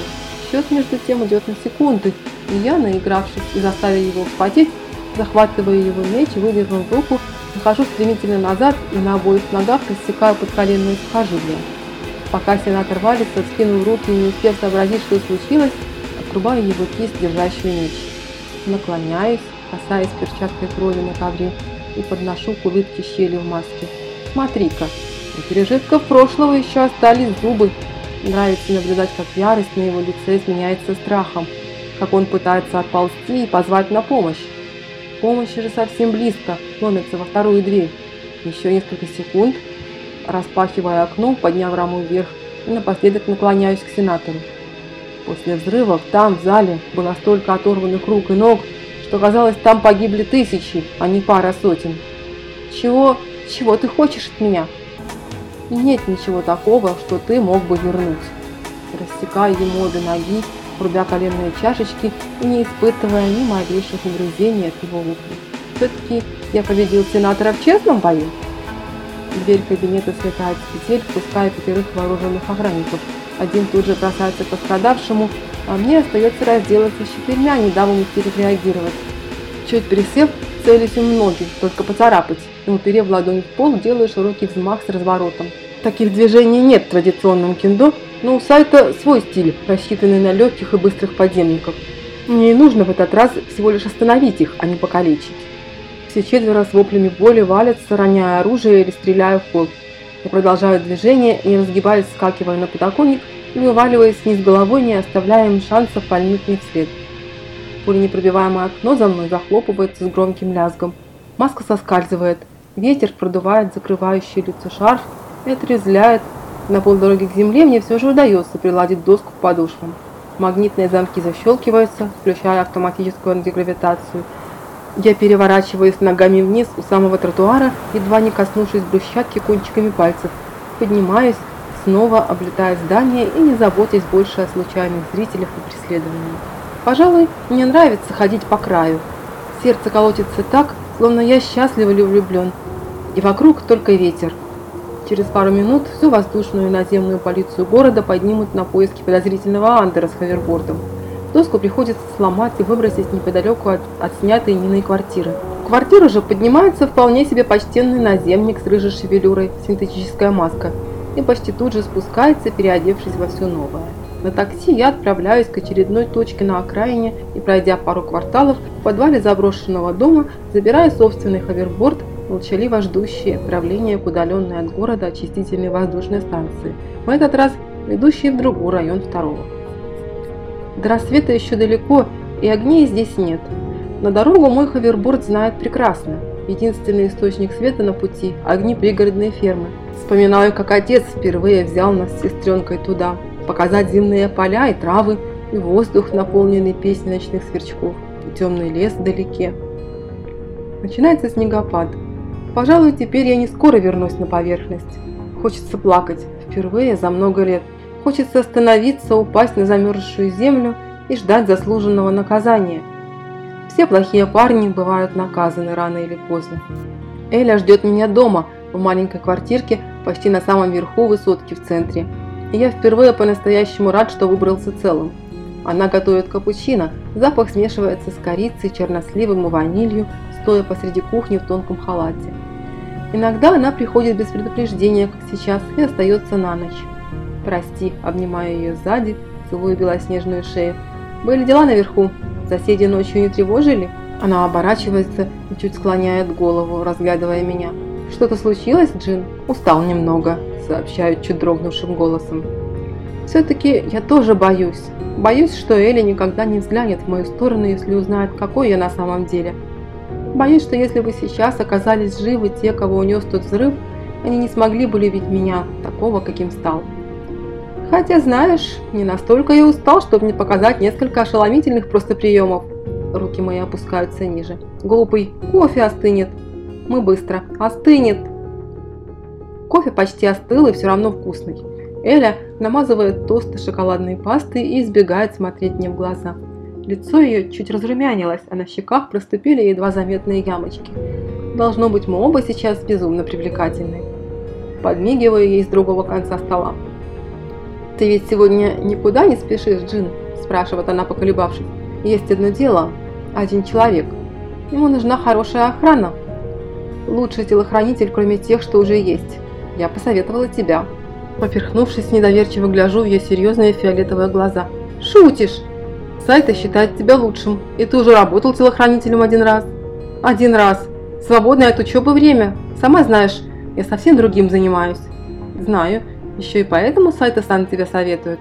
Счет 0.51 0.69
между 0.69 0.97
тем 1.07 1.23
идет 1.23 1.47
на 1.47 1.55
секунды, 1.63 2.11
и 2.51 2.57
я, 2.57 2.77
наигравшись 2.77 3.41
и 3.55 3.59
заставив 3.59 4.13
его 4.13 4.25
вспотеть, 4.25 4.69
захватываю 5.17 5.83
его 5.83 6.03
меч 6.03 6.29
и, 6.35 6.39
выдернув 6.39 6.91
руку, 6.91 7.19
захожу 7.55 7.83
стремительно 7.83 8.39
назад 8.39 8.75
и 8.93 8.97
на 8.97 9.15
обоих 9.15 9.41
ногах 9.51 9.81
рассекаю 9.89 10.35
подколенное 10.35 10.95
сухожилие. 10.95 11.57
Пока 12.31 12.57
сенатор 12.57 12.99
валится, 12.99 13.43
скинул 13.53 13.83
руки 13.83 14.09
и 14.09 14.11
не 14.11 14.27
успев 14.29 14.55
сообразить, 14.59 15.01
что 15.01 15.19
случилось, 15.19 15.71
отрубаю 16.19 16.65
его 16.65 16.85
кисть, 16.97 17.19
держащую 17.19 17.73
меч. 17.73 17.91
Наклоняюсь, 18.65 19.41
касаясь 19.69 20.09
перчаткой 20.19 20.69
крови 20.75 21.01
на 21.01 21.13
ковре 21.13 21.51
и 21.95 22.01
подношу 22.01 22.53
к 22.53 22.65
улыбке 22.65 23.03
щели 23.03 23.35
в 23.35 23.45
маске. 23.45 23.87
Смотри-ка, 24.31 24.87
у 25.37 25.41
пережитков 25.41 26.03
прошлого 26.03 26.53
еще 26.53 26.81
остались 26.81 27.33
зубы. 27.41 27.69
Нравится 28.23 28.71
наблюдать, 28.71 29.09
как 29.17 29.25
ярость 29.35 29.75
на 29.75 29.81
его 29.81 29.99
лице 29.99 30.39
сменяется 30.45 30.93
страхом 30.93 31.47
как 32.01 32.13
он 32.13 32.25
пытается 32.25 32.79
отползти 32.79 33.43
и 33.43 33.45
позвать 33.45 33.91
на 33.91 34.01
помощь. 34.01 34.43
Помощь 35.21 35.53
же 35.53 35.69
совсем 35.69 36.09
близко, 36.09 36.57
ломится 36.81 37.15
во 37.15 37.25
вторую 37.25 37.61
дверь. 37.61 37.91
Еще 38.43 38.73
несколько 38.73 39.05
секунд, 39.05 39.55
распахивая 40.25 41.03
окно, 41.03 41.35
подняв 41.39 41.75
раму 41.75 42.01
вверх 42.01 42.27
и 42.65 42.71
напоследок 42.71 43.27
наклоняюсь 43.27 43.81
к 43.81 43.95
сенатору. 43.95 44.39
После 45.27 45.57
взрывов 45.57 46.01
там, 46.11 46.37
в 46.37 46.43
зале, 46.43 46.79
было 46.95 47.15
столько 47.21 47.53
оторванных 47.53 48.07
рук 48.07 48.31
и 48.31 48.33
ног, 48.33 48.61
что 49.03 49.19
казалось, 49.19 49.55
там 49.61 49.79
погибли 49.79 50.23
тысячи, 50.23 50.83
а 50.97 51.07
не 51.07 51.21
пара 51.21 51.53
сотен. 51.61 51.95
Чего, 52.73 53.15
чего 53.47 53.77
ты 53.77 53.87
хочешь 53.87 54.31
от 54.33 54.41
меня? 54.41 54.65
Нет 55.69 56.07
ничего 56.07 56.41
такого, 56.41 56.95
что 57.05 57.19
ты 57.19 57.39
мог 57.39 57.61
бы 57.65 57.77
вернуть. 57.77 58.17
Рассекая 58.99 59.51
ему 59.51 59.83
обе 59.83 59.99
ноги, 59.99 60.41
рубя 60.81 61.03
коленные 61.03 61.51
чашечки 61.61 62.11
и 62.41 62.45
не 62.45 62.63
испытывая 62.63 63.27
ни 63.29 63.43
малейших 63.43 63.99
угрызений 64.05 64.69
от 64.69 64.83
его 64.83 64.99
лука. 64.99 65.19
Все-таки 65.75 66.23
я 66.53 66.63
победил 66.63 67.05
сенатора 67.11 67.53
в 67.53 67.63
честном 67.63 67.99
бою. 67.99 68.29
Дверь 69.45 69.61
кабинета 69.67 70.13
слетает 70.21 70.57
с 70.57 70.73
петель, 70.73 71.01
впуская 71.07 71.49
пятерых 71.49 71.85
вооруженных 71.95 72.43
охранников. 72.49 72.99
Один 73.39 73.65
тут 73.67 73.85
же 73.85 73.95
бросается 73.95 74.43
к 74.43 74.47
пострадавшему, 74.47 75.29
а 75.67 75.77
мне 75.77 75.99
остается 75.99 76.45
разделаться 76.45 77.03
четырьмя, 77.05 77.57
не 77.57 77.71
дав 77.71 77.87
ему 77.87 78.05
перереагировать. 78.13 78.93
Чуть 79.69 79.85
присев, 79.85 80.29
целюсь 80.65 80.95
ему 80.95 81.17
ноги, 81.17 81.47
только 81.59 81.83
поцарапать, 81.83 82.39
и 82.65 82.69
уперев 82.69 83.09
ладонь 83.09 83.41
в 83.41 83.45
пол, 83.55 83.79
делаю 83.79 84.09
широкий 84.09 84.47
взмах 84.47 84.81
с 84.85 84.89
разворотом. 84.89 85.47
Таких 85.83 86.13
движений 86.13 86.61
нет 86.61 86.85
в 86.85 86.89
традиционном 86.89 87.55
кендо, 87.55 87.93
но 88.21 88.35
у 88.35 88.39
сайта 88.39 88.93
свой 89.01 89.21
стиль, 89.21 89.55
рассчитанный 89.67 90.19
на 90.19 90.31
легких 90.31 90.75
и 90.75 90.77
быстрых 90.77 91.15
подземников. 91.15 91.73
Мне 92.27 92.51
и 92.51 92.53
нужно 92.53 92.83
в 92.83 92.91
этот 92.91 93.13
раз 93.15 93.31
всего 93.51 93.71
лишь 93.71 93.87
остановить 93.87 94.41
их, 94.41 94.55
а 94.59 94.67
не 94.67 94.75
покалечить. 94.75 95.31
Все 96.07 96.21
четверо 96.21 96.67
с 96.69 96.73
воплями 96.73 97.09
боли 97.09 97.41
валятся, 97.41 97.97
роняя 97.97 98.41
оружие 98.41 98.81
или 98.81 98.91
стреляя 98.91 99.39
в 99.39 99.45
пол. 99.45 99.67
Я 100.23 100.29
продолжаю 100.29 100.79
движение, 100.79 101.39
не 101.43 101.57
разгибаясь, 101.57 102.05
скакивая 102.15 102.57
на 102.57 102.67
подоконник 102.67 103.21
и 103.55 103.59
вываливаясь 103.59 104.17
вниз 104.23 104.43
головой, 104.43 104.83
не 104.83 104.93
оставляя 104.93 105.49
им 105.49 105.61
шанса 105.61 105.99
пальнуть 105.99 106.47
мне 106.47 106.57
вслед. 106.57 106.89
Пуленепробиваемое 107.85 108.65
окно 108.65 108.95
за 108.95 109.07
мной 109.07 109.29
захлопывается 109.29 110.05
с 110.05 110.09
громким 110.09 110.53
лязгом. 110.53 110.93
Маска 111.37 111.63
соскальзывает. 111.63 112.37
Ветер 112.75 113.11
продувает 113.17 113.73
закрывающий 113.73 114.43
лицо 114.43 114.69
шарф 114.69 115.01
и 115.45 115.51
отрезляет. 115.51 116.21
На 116.69 116.81
полдороги 116.81 117.25
к 117.25 117.35
земле 117.35 117.65
мне 117.65 117.81
все 117.81 117.99
же 117.99 118.09
удается 118.09 118.57
приладить 118.57 119.03
доску 119.03 119.31
к 119.31 119.41
подошвам. 119.41 119.93
Магнитные 120.37 120.89
замки 120.89 121.19
защелкиваются, 121.21 122.09
включая 122.21 122.61
автоматическую 122.61 123.33
антигравитацию. 123.33 124.23
Я 124.97 125.13
переворачиваюсь 125.13 126.01
ногами 126.01 126.41
вниз 126.41 126.67
у 126.77 126.81
самого 126.81 127.17
тротуара, 127.17 127.71
едва 127.93 128.19
не 128.19 128.31
коснувшись 128.31 128.83
брусчатки 128.83 129.39
кончиками 129.39 129.89
пальцев. 129.89 130.31
Поднимаюсь, 130.79 131.35
снова 131.83 132.19
облетая 132.19 132.77
здание 132.85 133.27
и 133.27 133.39
не 133.39 133.55
заботясь 133.55 134.03
больше 134.11 134.41
о 134.41 134.47
случайных 134.47 135.03
зрителях 135.13 135.49
и 135.49 135.69
преследовании. 135.69 136.35
Пожалуй, 136.83 137.27
мне 137.49 137.65
нравится 137.65 138.13
ходить 138.13 138.43
по 138.43 138.57
краю. 138.57 138.99
Сердце 139.63 139.89
колотится 139.89 140.43
так, 140.49 140.73
словно 140.97 141.21
я 141.21 141.39
счастлив 141.39 141.89
или 141.89 142.01
влюблен. 142.01 142.51
И 143.15 143.21
вокруг 143.21 143.61
только 143.61 143.93
ветер. 143.93 144.33
Через 145.11 145.25
пару 145.25 145.51
минут 145.51 145.81
всю 145.97 146.09
воздушную 146.09 146.67
и 146.67 146.69
наземную 146.69 147.19
полицию 147.19 147.65
города 147.65 148.01
поднимут 148.01 148.55
на 148.55 148.63
поиски 148.63 149.01
подозрительного 149.01 149.77
Андера 149.77 150.07
с 150.07 150.13
ховербордом. 150.17 150.77
Доску 151.33 151.59
приходится 151.59 152.01
сломать 152.15 152.53
и 152.59 152.63
выбросить 152.63 153.11
неподалеку 153.11 153.71
от, 153.71 153.81
от 153.99 154.13
снятой 154.21 154.53
Ниной 154.53 154.81
квартиры. 154.81 155.33
В 155.65 155.67
квартиру 155.67 156.07
же 156.07 156.21
поднимается 156.21 156.87
вполне 156.87 157.25
себе 157.25 157.43
почтенный 157.43 157.99
наземник 157.99 158.59
с 158.59 158.65
рыжей 158.65 158.91
шевелюрой, 158.91 159.51
синтетическая 159.67 160.31
маска, 160.31 160.71
и 161.17 161.21
почти 161.21 161.51
тут 161.51 161.73
же 161.73 161.81
спускается, 161.81 162.49
переодевшись 162.49 163.17
во 163.17 163.27
все 163.27 163.47
новое. 163.47 163.83
На 164.23 164.31
такси 164.31 164.71
я 164.71 164.89
отправляюсь 164.89 165.47
к 165.47 165.57
очередной 165.57 166.05
точке 166.05 166.45
на 166.45 166.59
окраине 166.59 167.15
и, 167.35 167.41
пройдя 167.41 167.75
пару 167.75 168.01
кварталов, 168.01 168.55
в 168.79 168.83
подвале 168.83 169.19
заброшенного 169.19 169.91
дома 169.91 170.27
забираю 170.53 170.89
собственный 170.89 171.41
ховерборд, 171.41 171.97
молчаливо 172.31 172.81
ждущий 172.81 173.35
отправления 173.35 173.97
к 173.97 174.07
удаленной 174.07 174.59
от 174.59 174.71
города 174.71 175.07
очистительной 175.07 175.69
воздушной 175.69 176.21
станции, 176.21 176.73
в 177.05 177.09
этот 177.09 177.35
раз 177.35 177.51
ведущий 177.87 178.29
в 178.29 178.37
другой 178.37 178.71
район 178.71 179.01
второго. 179.01 179.39
До 180.77 180.87
рассвета 180.87 181.33
еще 181.33 181.57
далеко, 181.57 182.05
и 182.41 182.47
огней 182.47 182.87
здесь 182.87 183.17
нет. 183.17 183.41
На 184.01 184.11
дорогу 184.11 184.49
мой 184.49 184.67
ховерборд 184.67 185.25
знает 185.25 185.59
прекрасно. 185.59 186.19
Единственный 186.47 187.07
источник 187.07 187.51
света 187.51 187.83
на 187.83 187.93
пути– 187.93 188.33
огни 188.45 188.75
пригородной 188.75 189.31
фермы. 189.31 189.67
Вспоминаю, 189.97 190.53
как 190.53 190.71
отец 190.71 191.03
впервые 191.03 191.65
взял 191.65 191.91
нас 191.91 192.11
с 192.11 192.21
сестренкой 192.21 192.77
туда– 192.77 193.17
показать 193.47 193.91
земные 193.91 194.29
поля 194.29 194.69
и 194.69 194.73
травы, 194.73 195.17
и 195.51 195.57
воздух, 195.57 196.13
наполненный 196.13 196.73
песней 196.73 197.15
ночных 197.15 197.43
сверчков, 197.43 197.93
и 198.25 198.37
темный 198.37 198.69
лес 198.69 198.93
вдалеке. 198.93 199.53
Начинается 200.81 201.29
снегопад. 201.29 201.89
Пожалуй, 202.53 202.91
теперь 202.91 203.27
я 203.27 203.35
не 203.35 203.47
скоро 203.47 203.77
вернусь 203.77 204.17
на 204.19 204.25
поверхность. 204.25 204.99
Хочется 205.41 205.77
плакать, 205.77 206.25
впервые 206.47 206.95
за 206.95 207.09
много 207.09 207.43
лет. 207.43 207.61
Хочется 208.03 208.39
остановиться, 208.39 209.15
упасть 209.15 209.57
на 209.57 209.65
замерзшую 209.65 210.31
землю 210.31 210.75
и 211.09 211.15
ждать 211.15 211.47
заслуженного 211.47 212.09
наказания. 212.09 212.81
Все 213.69 213.87
плохие 213.87 214.27
парни 214.27 214.69
бывают 214.69 215.15
наказаны 215.15 215.73
рано 215.75 215.99
или 215.99 216.17
поздно. 216.27 216.61
Эля 217.31 217.57
ждет 217.57 217.83
меня 217.83 218.07
дома, 218.07 218.47
в 218.73 218.79
маленькой 218.79 219.19
квартирке, 219.19 219.79
почти 220.05 220.29
на 220.29 220.41
самом 220.41 220.71
верху 220.71 221.07
высотки 221.07 221.53
в 221.53 221.63
центре 221.63 222.05
и 222.51 222.57
я 222.57 222.69
впервые 222.69 223.13
по-настоящему 223.13 223.91
рад, 223.91 224.11
что 224.11 224.27
выбрался 224.27 224.71
целым. 224.81 225.11
Она 225.63 225.87
готовит 225.87 226.27
капучино, 226.27 226.91
запах 227.15 227.49
смешивается 227.49 228.11
с 228.11 228.15
корицей, 228.15 228.71
черносливом 228.71 229.45
и 229.45 229.49
ванилью, 229.49 230.07
стоя 230.41 230.63
посреди 230.63 231.01
кухни 231.01 231.37
в 231.37 231.45
тонком 231.45 231.77
халате. 231.77 232.33
Иногда 233.13 233.55
она 233.55 233.71
приходит 233.71 234.17
без 234.17 234.27
предупреждения, 234.27 235.07
как 235.07 235.21
сейчас, 235.29 235.61
и 235.77 235.81
остается 235.81 236.37
на 236.37 236.55
ночь. 236.55 236.77
«Прости», 237.45 237.93
обнимаю 238.03 238.53
ее 238.53 238.75
сзади, 238.75 239.17
целую 239.49 239.75
белоснежную 239.77 240.43
шею. 240.43 240.75
«Были 241.23 241.43
дела 241.43 241.65
наверху? 241.65 242.09
Соседи 242.47 242.85
ночью 242.85 243.21
не 243.21 243.29
тревожили?» 243.29 243.89
Она 244.21 244.45
оборачивается 244.45 245.27
и 245.49 245.59
чуть 245.59 245.75
склоняет 245.75 246.35
голову, 246.35 246.83
разглядывая 246.83 247.41
меня. 247.41 247.71
«Что-то 248.11 248.35
случилось, 248.35 248.91
Джин?» 248.97 249.23
«Устал 249.47 249.81
немного», 249.83 250.37
сообщают 250.67 251.21
чуть 251.21 251.39
дрогнувшим 251.39 251.95
голосом. 251.95 252.43
Все-таки 253.27 253.83
я 253.91 254.01
тоже 254.01 254.35
боюсь. 254.35 254.81
Боюсь, 255.17 255.55
что 255.55 255.73
Элли 255.73 256.01
никогда 256.01 256.45
не 256.45 256.59
взглянет 256.59 257.01
в 257.01 257.07
мою 257.07 257.25
сторону, 257.25 257.65
если 257.65 257.93
узнает, 257.93 258.31
какой 258.37 258.69
я 258.69 258.77
на 258.77 258.89
самом 258.89 259.25
деле. 259.25 259.53
Боюсь, 260.35 260.63
что 260.63 260.75
если 260.75 261.01
бы 261.01 261.11
сейчас 261.11 261.59
оказались 261.59 262.19
живы 262.19 262.49
те, 262.49 262.73
кого 262.73 262.97
унес 262.97 263.23
тот 263.25 263.43
взрыв, 263.43 263.73
они 264.23 264.37
не 264.37 264.47
смогли 264.47 264.85
бы 264.85 264.99
любить 264.99 265.27
меня, 265.27 265.65
такого, 265.83 266.19
каким 266.19 266.51
стал. 266.51 266.83
Хотя, 267.89 268.21
знаешь, 268.21 268.77
не 268.93 269.03
настолько 269.03 269.51
я 269.51 269.67
устал, 269.67 270.01
чтобы 270.01 270.25
не 270.25 270.33
показать 270.33 270.79
несколько 270.79 271.21
ошеломительных 271.21 271.89
просто 271.89 272.15
приемов. 272.15 272.63
Руки 273.13 273.41
мои 273.41 273.59
опускаются 273.59 274.25
ниже. 274.25 274.57
Глупый, 274.81 275.33
кофе 275.51 275.83
остынет. 275.83 276.29
Мы 276.87 277.01
быстро. 277.01 277.43
Остынет. 277.59 278.19
Кофе 279.67 279.91
почти 279.91 280.25
остыл 280.25 280.67
и 280.67 280.71
все 280.71 280.87
равно 280.87 281.11
вкусный. 281.11 281.61
Эля 282.03 282.37
намазывает 282.59 283.27
тосты 283.27 283.57
шоколадной 283.57 284.15
пастой 284.15 284.63
и 284.63 284.81
избегает 284.81 285.35
смотреть 285.35 285.73
мне 285.73 285.89
в 285.89 285.95
глаза. 285.95 286.35
Лицо 286.85 287.19
ее 287.19 287.51
чуть 287.51 287.69
разрумянилось, 287.69 288.41
а 288.49 288.55
на 288.55 288.65
щеках 288.65 289.11
проступили 289.11 289.61
едва 289.61 289.91
заметные 289.91 290.39
ямочки. 290.39 290.91
Должно 291.55 291.89
быть, 291.89 292.07
мы 292.07 292.17
оба 292.17 292.41
сейчас 292.41 292.83
безумно 292.83 293.23
привлекательны. 293.23 294.01
Подмигиваю 294.81 295.47
ей 295.47 295.63
с 295.63 295.67
другого 295.67 296.01
конца 296.01 296.39
стола. 296.39 296.73
«Ты 297.99 298.07
ведь 298.07 298.27
сегодня 298.27 298.73
никуда 298.81 299.27
не 299.27 299.35
спешишь, 299.35 299.83
Джин?»– 299.83 300.07
спрашивает 300.43 300.89
она, 300.89 301.03
поколебавшись. 301.03 301.65
«Есть 302.03 302.31
одно 302.31 302.49
дело. 302.49 302.89
Один 303.35 303.63
человек. 303.63 304.07
Ему 304.71 304.87
нужна 304.87 305.17
хорошая 305.17 305.67
охрана. 305.67 306.13
Лучший 307.07 307.45
телохранитель, 307.45 308.09
кроме 308.09 308.37
тех, 308.37 308.63
что 308.63 308.79
уже 308.79 308.95
есть. 308.95 309.37
Я 309.77 309.87
посоветовала 309.87 310.47
тебя». 310.47 310.85
Поперхнувшись, 311.39 312.11
недоверчиво 312.11 312.67
гляжу 312.67 313.01
в 313.01 313.05
ее 313.05 313.19
серьезные 313.19 313.73
фиолетовые 313.73 314.29
глаза. 314.29 314.67
«Шутишь? 314.99 315.61
Сайта 316.25 316.53
считает 316.53 316.97
тебя 316.97 317.15
лучшим, 317.15 317.59
и 317.77 317.85
ты 317.85 317.97
уже 317.97 318.13
работал 318.13 318.53
телохранителем 318.53 319.21
один 319.21 319.41
раз». 319.41 319.65
«Один 320.23 320.53
раз. 320.55 320.87
Свободное 321.25 321.69
от 321.69 321.79
учебы 321.79 322.13
время. 322.13 322.55
Сама 322.79 323.03
знаешь, 323.03 323.41
я 323.75 323.83
совсем 323.83 324.17
другим 324.17 324.49
занимаюсь». 324.49 324.99
«Знаю. 325.59 326.03
Еще 326.37 326.61
и 326.61 326.63
поэтому 326.63 327.11
Сайта 327.11 327.41
сам 327.41 327.65
тебя 327.65 327.85
советует. 327.85 328.39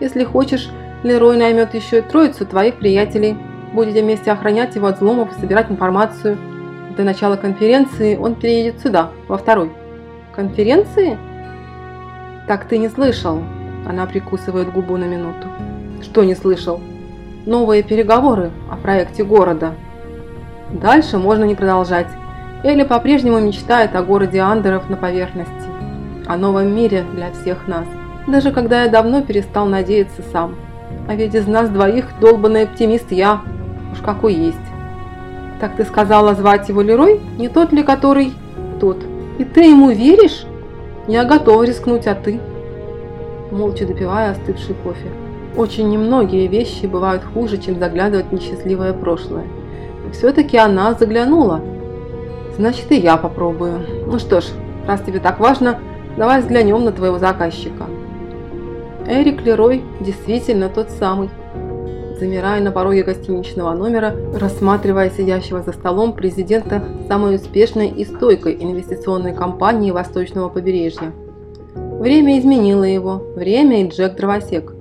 Если 0.00 0.24
хочешь, 0.24 0.68
Лерой 1.02 1.36
наймет 1.36 1.74
еще 1.74 1.98
и 1.98 2.02
троицу 2.02 2.46
твоих 2.46 2.76
приятелей. 2.76 3.36
Будете 3.72 4.02
вместе 4.02 4.30
охранять 4.30 4.74
его 4.76 4.88
от 4.88 4.96
взломов 4.96 5.36
и 5.36 5.40
собирать 5.40 5.70
информацию. 5.70 6.38
До 6.96 7.04
начала 7.04 7.36
конференции 7.36 8.16
он 8.16 8.34
переедет 8.34 8.80
сюда, 8.80 9.10
во 9.28 9.38
второй. 9.38 9.72
Конференции? 10.34 11.18
Так 12.46 12.66
ты 12.66 12.78
не 12.78 12.88
слышал. 12.88 13.42
Она 13.88 14.06
прикусывает 14.06 14.72
губу 14.72 14.96
на 14.96 15.04
минуту. 15.04 15.48
Что 16.02 16.22
не 16.22 16.34
слышал? 16.34 16.80
Новые 17.44 17.82
переговоры 17.82 18.52
о 18.70 18.76
проекте 18.76 19.24
города. 19.24 19.74
Дальше 20.70 21.18
можно 21.18 21.42
не 21.42 21.56
продолжать. 21.56 22.06
Элли 22.62 22.84
по-прежнему 22.84 23.40
мечтает 23.40 23.96
о 23.96 24.04
городе 24.04 24.38
Андеров 24.38 24.88
на 24.88 24.96
поверхности. 24.96 25.50
О 26.28 26.36
новом 26.36 26.72
мире 26.72 27.04
для 27.12 27.32
всех 27.32 27.66
нас. 27.66 27.84
Даже 28.28 28.52
когда 28.52 28.84
я 28.84 28.88
давно 28.88 29.22
перестал 29.22 29.66
надеяться 29.66 30.22
сам. 30.30 30.54
А 31.08 31.16
ведь 31.16 31.34
из 31.34 31.48
нас 31.48 31.68
двоих 31.68 32.06
долбанный 32.20 32.62
оптимист 32.62 33.10
я. 33.10 33.40
Уж 33.92 33.98
какой 33.98 34.34
есть. 34.34 34.56
Так 35.58 35.74
ты 35.74 35.84
сказала 35.84 36.36
звать 36.36 36.68
его 36.68 36.80
Лерой? 36.80 37.20
Не 37.38 37.48
тот 37.48 37.72
ли, 37.72 37.82
который... 37.82 38.34
Тот. 38.78 38.98
И 39.38 39.44
ты 39.44 39.64
ему 39.64 39.90
веришь? 39.90 40.44
Я 41.08 41.24
готова 41.24 41.64
рискнуть, 41.64 42.06
а 42.06 42.14
ты? 42.14 42.38
Молча 43.50 43.84
допивая 43.84 44.30
остывший 44.30 44.76
кофе. 44.76 45.08
Очень 45.56 45.90
немногие 45.90 46.46
вещи 46.46 46.86
бывают 46.86 47.22
хуже, 47.24 47.58
чем 47.58 47.78
заглядывать 47.78 48.26
в 48.26 48.32
несчастливое 48.32 48.92
прошлое. 48.92 49.44
И 50.08 50.12
все-таки 50.12 50.56
она 50.56 50.94
заглянула. 50.94 51.60
Значит, 52.56 52.90
и 52.90 52.96
я 52.96 53.16
попробую. 53.16 53.80
Ну 54.06 54.18
что 54.18 54.40
ж, 54.40 54.46
раз 54.86 55.00
тебе 55.02 55.18
так 55.18 55.40
важно, 55.40 55.78
Давай 56.16 56.42
взглянем 56.42 56.84
на 56.84 56.92
твоего 56.92 57.18
заказчика. 57.18 57.86
Эрик 59.06 59.42
Лерой 59.42 59.82
действительно 60.00 60.68
тот 60.68 60.90
самый. 60.90 61.30
Замирая 62.18 62.60
на 62.60 62.70
пороге 62.70 63.02
гостиничного 63.02 63.72
номера, 63.72 64.14
рассматривая 64.34 65.10
сидящего 65.10 65.62
за 65.62 65.72
столом 65.72 66.12
президента 66.12 66.84
самой 67.08 67.36
успешной 67.36 67.88
и 67.88 68.04
стойкой 68.04 68.58
инвестиционной 68.60 69.34
компании 69.34 69.90
Восточного 69.90 70.50
побережья. 70.50 71.12
Время 71.74 72.38
изменило 72.38 72.84
его, 72.84 73.22
время 73.34 73.82
и 73.82 73.88
Джек 73.88 74.14
Дровосек. 74.14 74.74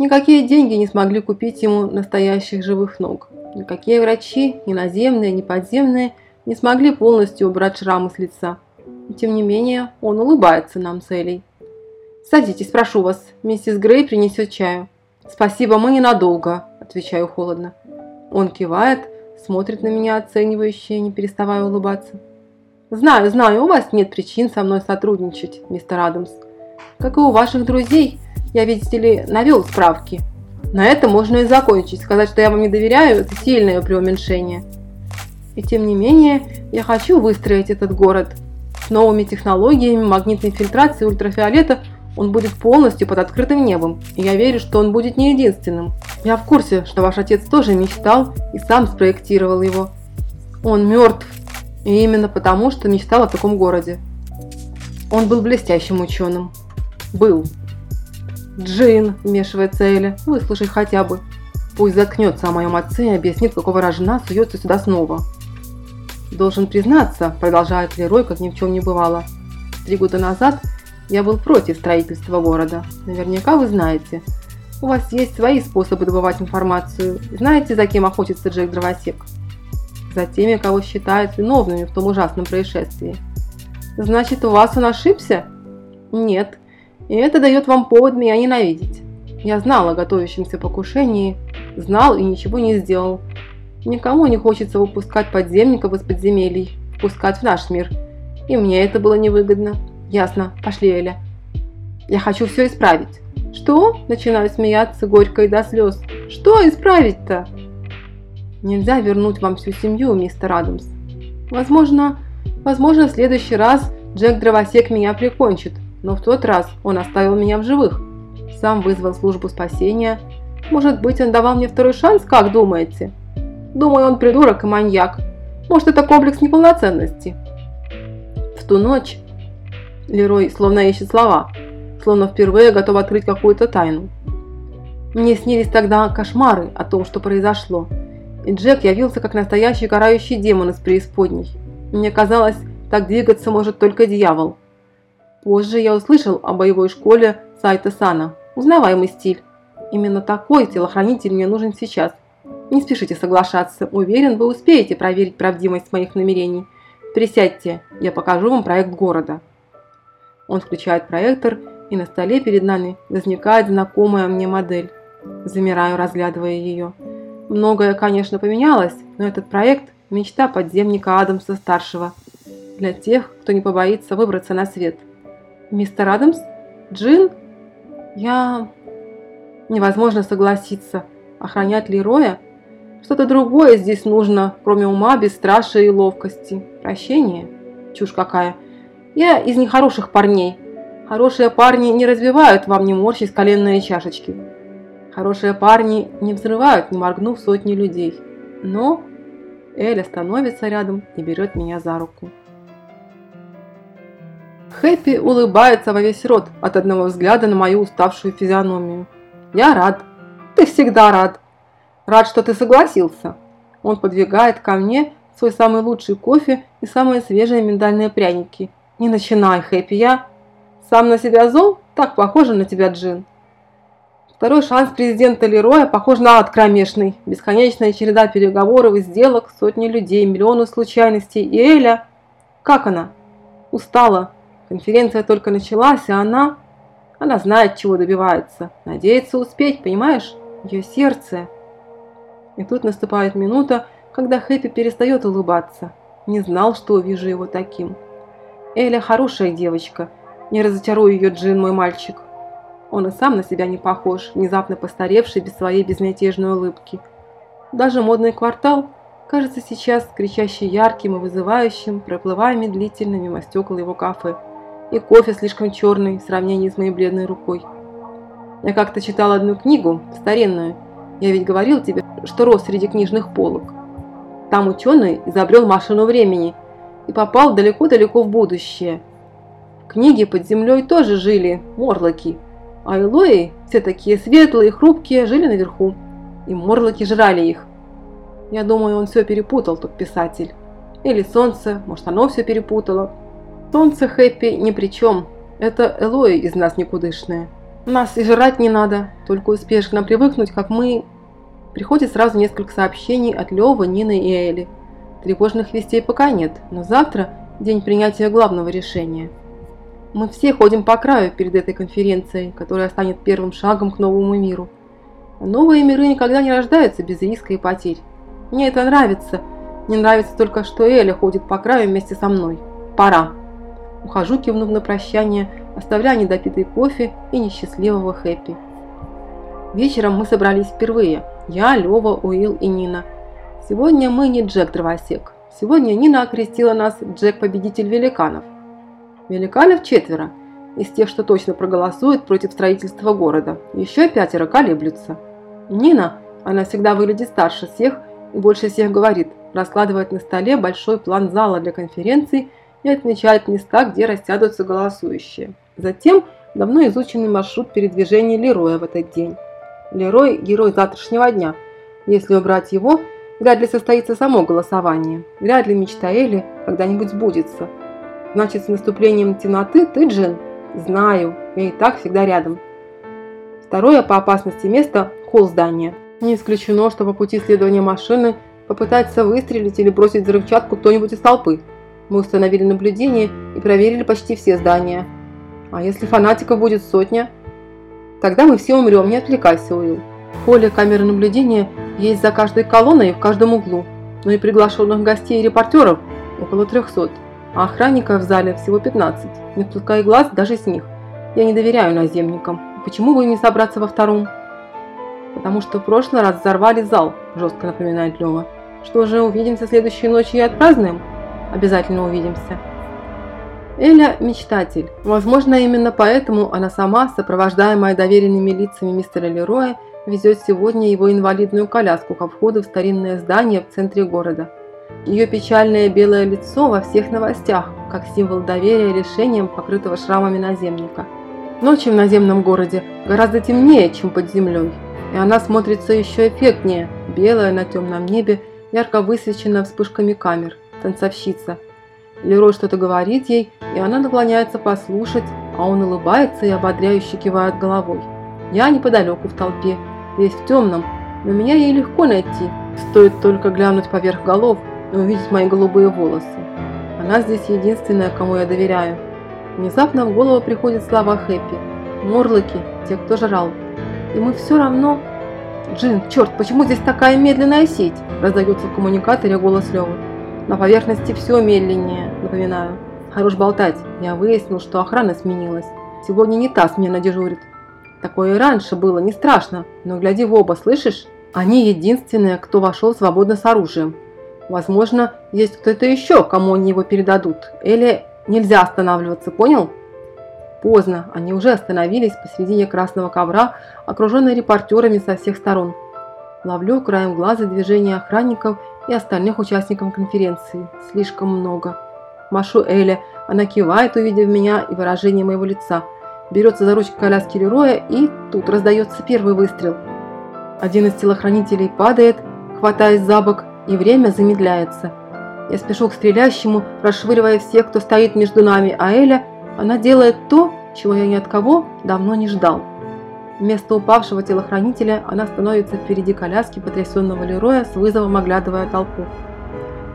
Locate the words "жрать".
298.24-298.58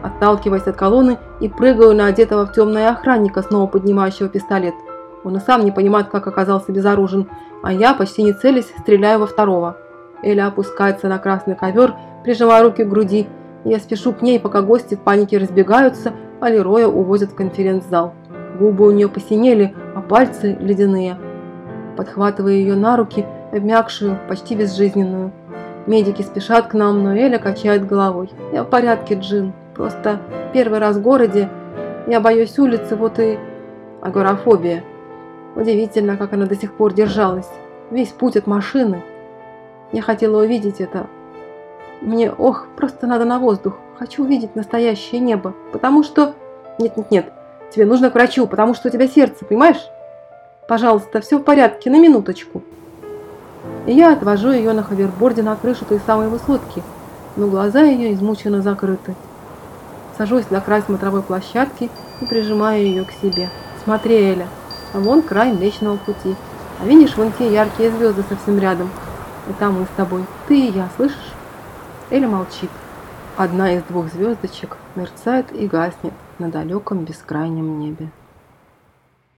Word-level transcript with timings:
Отталкиваясь 0.01 0.65
от 0.65 0.75
колонны 0.75 1.19
и 1.39 1.47
прыгаю 1.47 1.95
на 1.95 2.07
одетого 2.07 2.47
в 2.47 2.53
темное 2.53 2.89
охранника, 2.89 3.43
снова 3.43 3.67
поднимающего 3.67 4.29
пистолет. 4.29 4.73
Он 5.23 5.37
и 5.37 5.39
сам 5.39 5.63
не 5.63 5.71
понимает, 5.71 6.07
как 6.07 6.25
оказался 6.25 6.71
безоружен, 6.71 7.29
а 7.61 7.71
я, 7.71 7.93
почти 7.93 8.23
не 8.23 8.33
целясь, 8.33 8.73
стреляю 8.79 9.19
во 9.19 9.27
второго. 9.27 9.77
Эля 10.23 10.47
опускается 10.47 11.07
на 11.07 11.19
красный 11.19 11.55
ковер, 11.55 11.93
прижимая 12.23 12.63
руки 12.63 12.83
к 12.83 12.89
груди. 12.89 13.27
Я 13.63 13.77
спешу 13.77 14.11
к 14.13 14.23
ней, 14.23 14.39
пока 14.39 14.61
гости 14.63 14.95
в 14.95 15.01
панике 15.01 15.37
разбегаются, 15.37 16.13
а 16.39 16.49
Лероя 16.49 16.87
увозят 16.87 17.31
в 17.31 17.35
конференц-зал. 17.35 18.13
Губы 18.59 18.87
у 18.87 18.91
нее 18.91 19.07
посинели, 19.07 19.75
а 19.95 20.01
пальцы 20.01 20.57
ледяные. 20.59 21.17
Подхватывая 21.95 22.53
ее 22.53 22.75
на 22.75 22.97
руки, 22.97 23.25
обмякшую, 23.55 24.19
почти 24.27 24.55
безжизненную. 24.55 25.31
Медики 25.87 26.21
спешат 26.21 26.67
к 26.67 26.73
нам, 26.73 27.03
но 27.03 27.15
Эля 27.15 27.37
качает 27.37 27.87
головой. 27.87 28.29
«Я 28.51 28.63
в 28.63 28.69
порядке, 28.69 29.15
Джин. 29.15 29.53
Просто 29.75 30.19
первый 30.53 30.79
раз 30.79 30.97
в 30.97 31.01
городе. 31.01 31.49
Я 32.07 32.19
боюсь 32.19 32.57
улицы, 32.57 32.95
вот 32.95 33.19
и 33.19 33.37
агорафобия». 34.01 34.83
Удивительно, 35.55 36.17
как 36.17 36.33
она 36.33 36.45
до 36.45 36.55
сих 36.55 36.73
пор 36.73 36.93
держалась. 36.93 37.49
Весь 37.91 38.09
путь 38.09 38.35
от 38.35 38.47
машины. 38.47 39.03
Я 39.91 40.01
хотела 40.01 40.41
увидеть 40.43 40.81
это. 40.81 41.07
Мне, 42.01 42.31
ох, 42.31 42.67
просто 42.75 43.07
надо 43.07 43.25
на 43.25 43.39
воздух. 43.39 43.75
Хочу 43.97 44.23
увидеть 44.23 44.55
настоящее 44.55 45.21
небо. 45.21 45.53
Потому 45.71 46.03
что... 46.03 46.33
Нет-нет-нет, 46.77 47.31
Тебе 47.75 47.85
нужно 47.85 48.09
к 48.09 48.13
врачу, 48.13 48.47
потому 48.47 48.73
что 48.73 48.87
у 48.87 48.91
тебя 48.91 49.07
сердце, 49.07 49.43
понимаешь? 49.43 49.85
Пожалуйста, 50.67 51.21
все 51.21 51.37
в 51.37 51.43
порядке, 51.43 51.89
на 51.89 51.99
минуточку. 51.99 52.63
И 53.85 53.93
я 53.93 54.13
отвожу 54.13 54.51
ее 54.51 54.73
на 54.73 54.83
ховерборде 54.83 55.43
на 55.43 55.55
крышу 55.55 55.85
той 55.85 55.99
самой 56.05 56.27
высотки, 56.27 56.83
но 57.35 57.47
глаза 57.47 57.81
ее 57.81 58.13
измученно 58.13 58.61
закрыты. 58.61 59.15
Сажусь 60.17 60.49
на 60.49 60.61
край 60.61 60.81
смотровой 60.81 61.21
площадки 61.21 61.89
и 62.21 62.25
прижимаю 62.25 62.81
ее 62.83 63.03
к 63.03 63.11
себе. 63.11 63.49
Смотри, 63.83 64.15
Эля, 64.15 64.47
а 64.93 64.99
вон 64.99 65.21
край 65.21 65.51
Млечного 65.51 65.97
Пути. 65.97 66.35
А 66.81 66.85
видишь, 66.85 67.15
вон 67.17 67.31
те 67.37 67.53
яркие 67.53 67.91
звезды 67.91 68.23
совсем 68.27 68.57
рядом. 68.59 68.89
И 69.49 69.53
там 69.53 69.79
мы 69.79 69.85
с 69.85 69.95
тобой, 69.95 70.25
ты 70.47 70.59
и 70.59 70.71
я, 70.71 70.89
слышишь? 70.95 71.33
Эля 72.09 72.27
молчит. 72.27 72.69
Одна 73.37 73.73
из 73.73 73.83
двух 73.83 74.07
звездочек 74.07 74.77
мерцает 74.95 75.51
и 75.53 75.67
гаснет 75.67 76.13
на 76.39 76.49
далеком 76.49 77.03
бескрайнем 77.03 77.79
небе. 77.79 78.09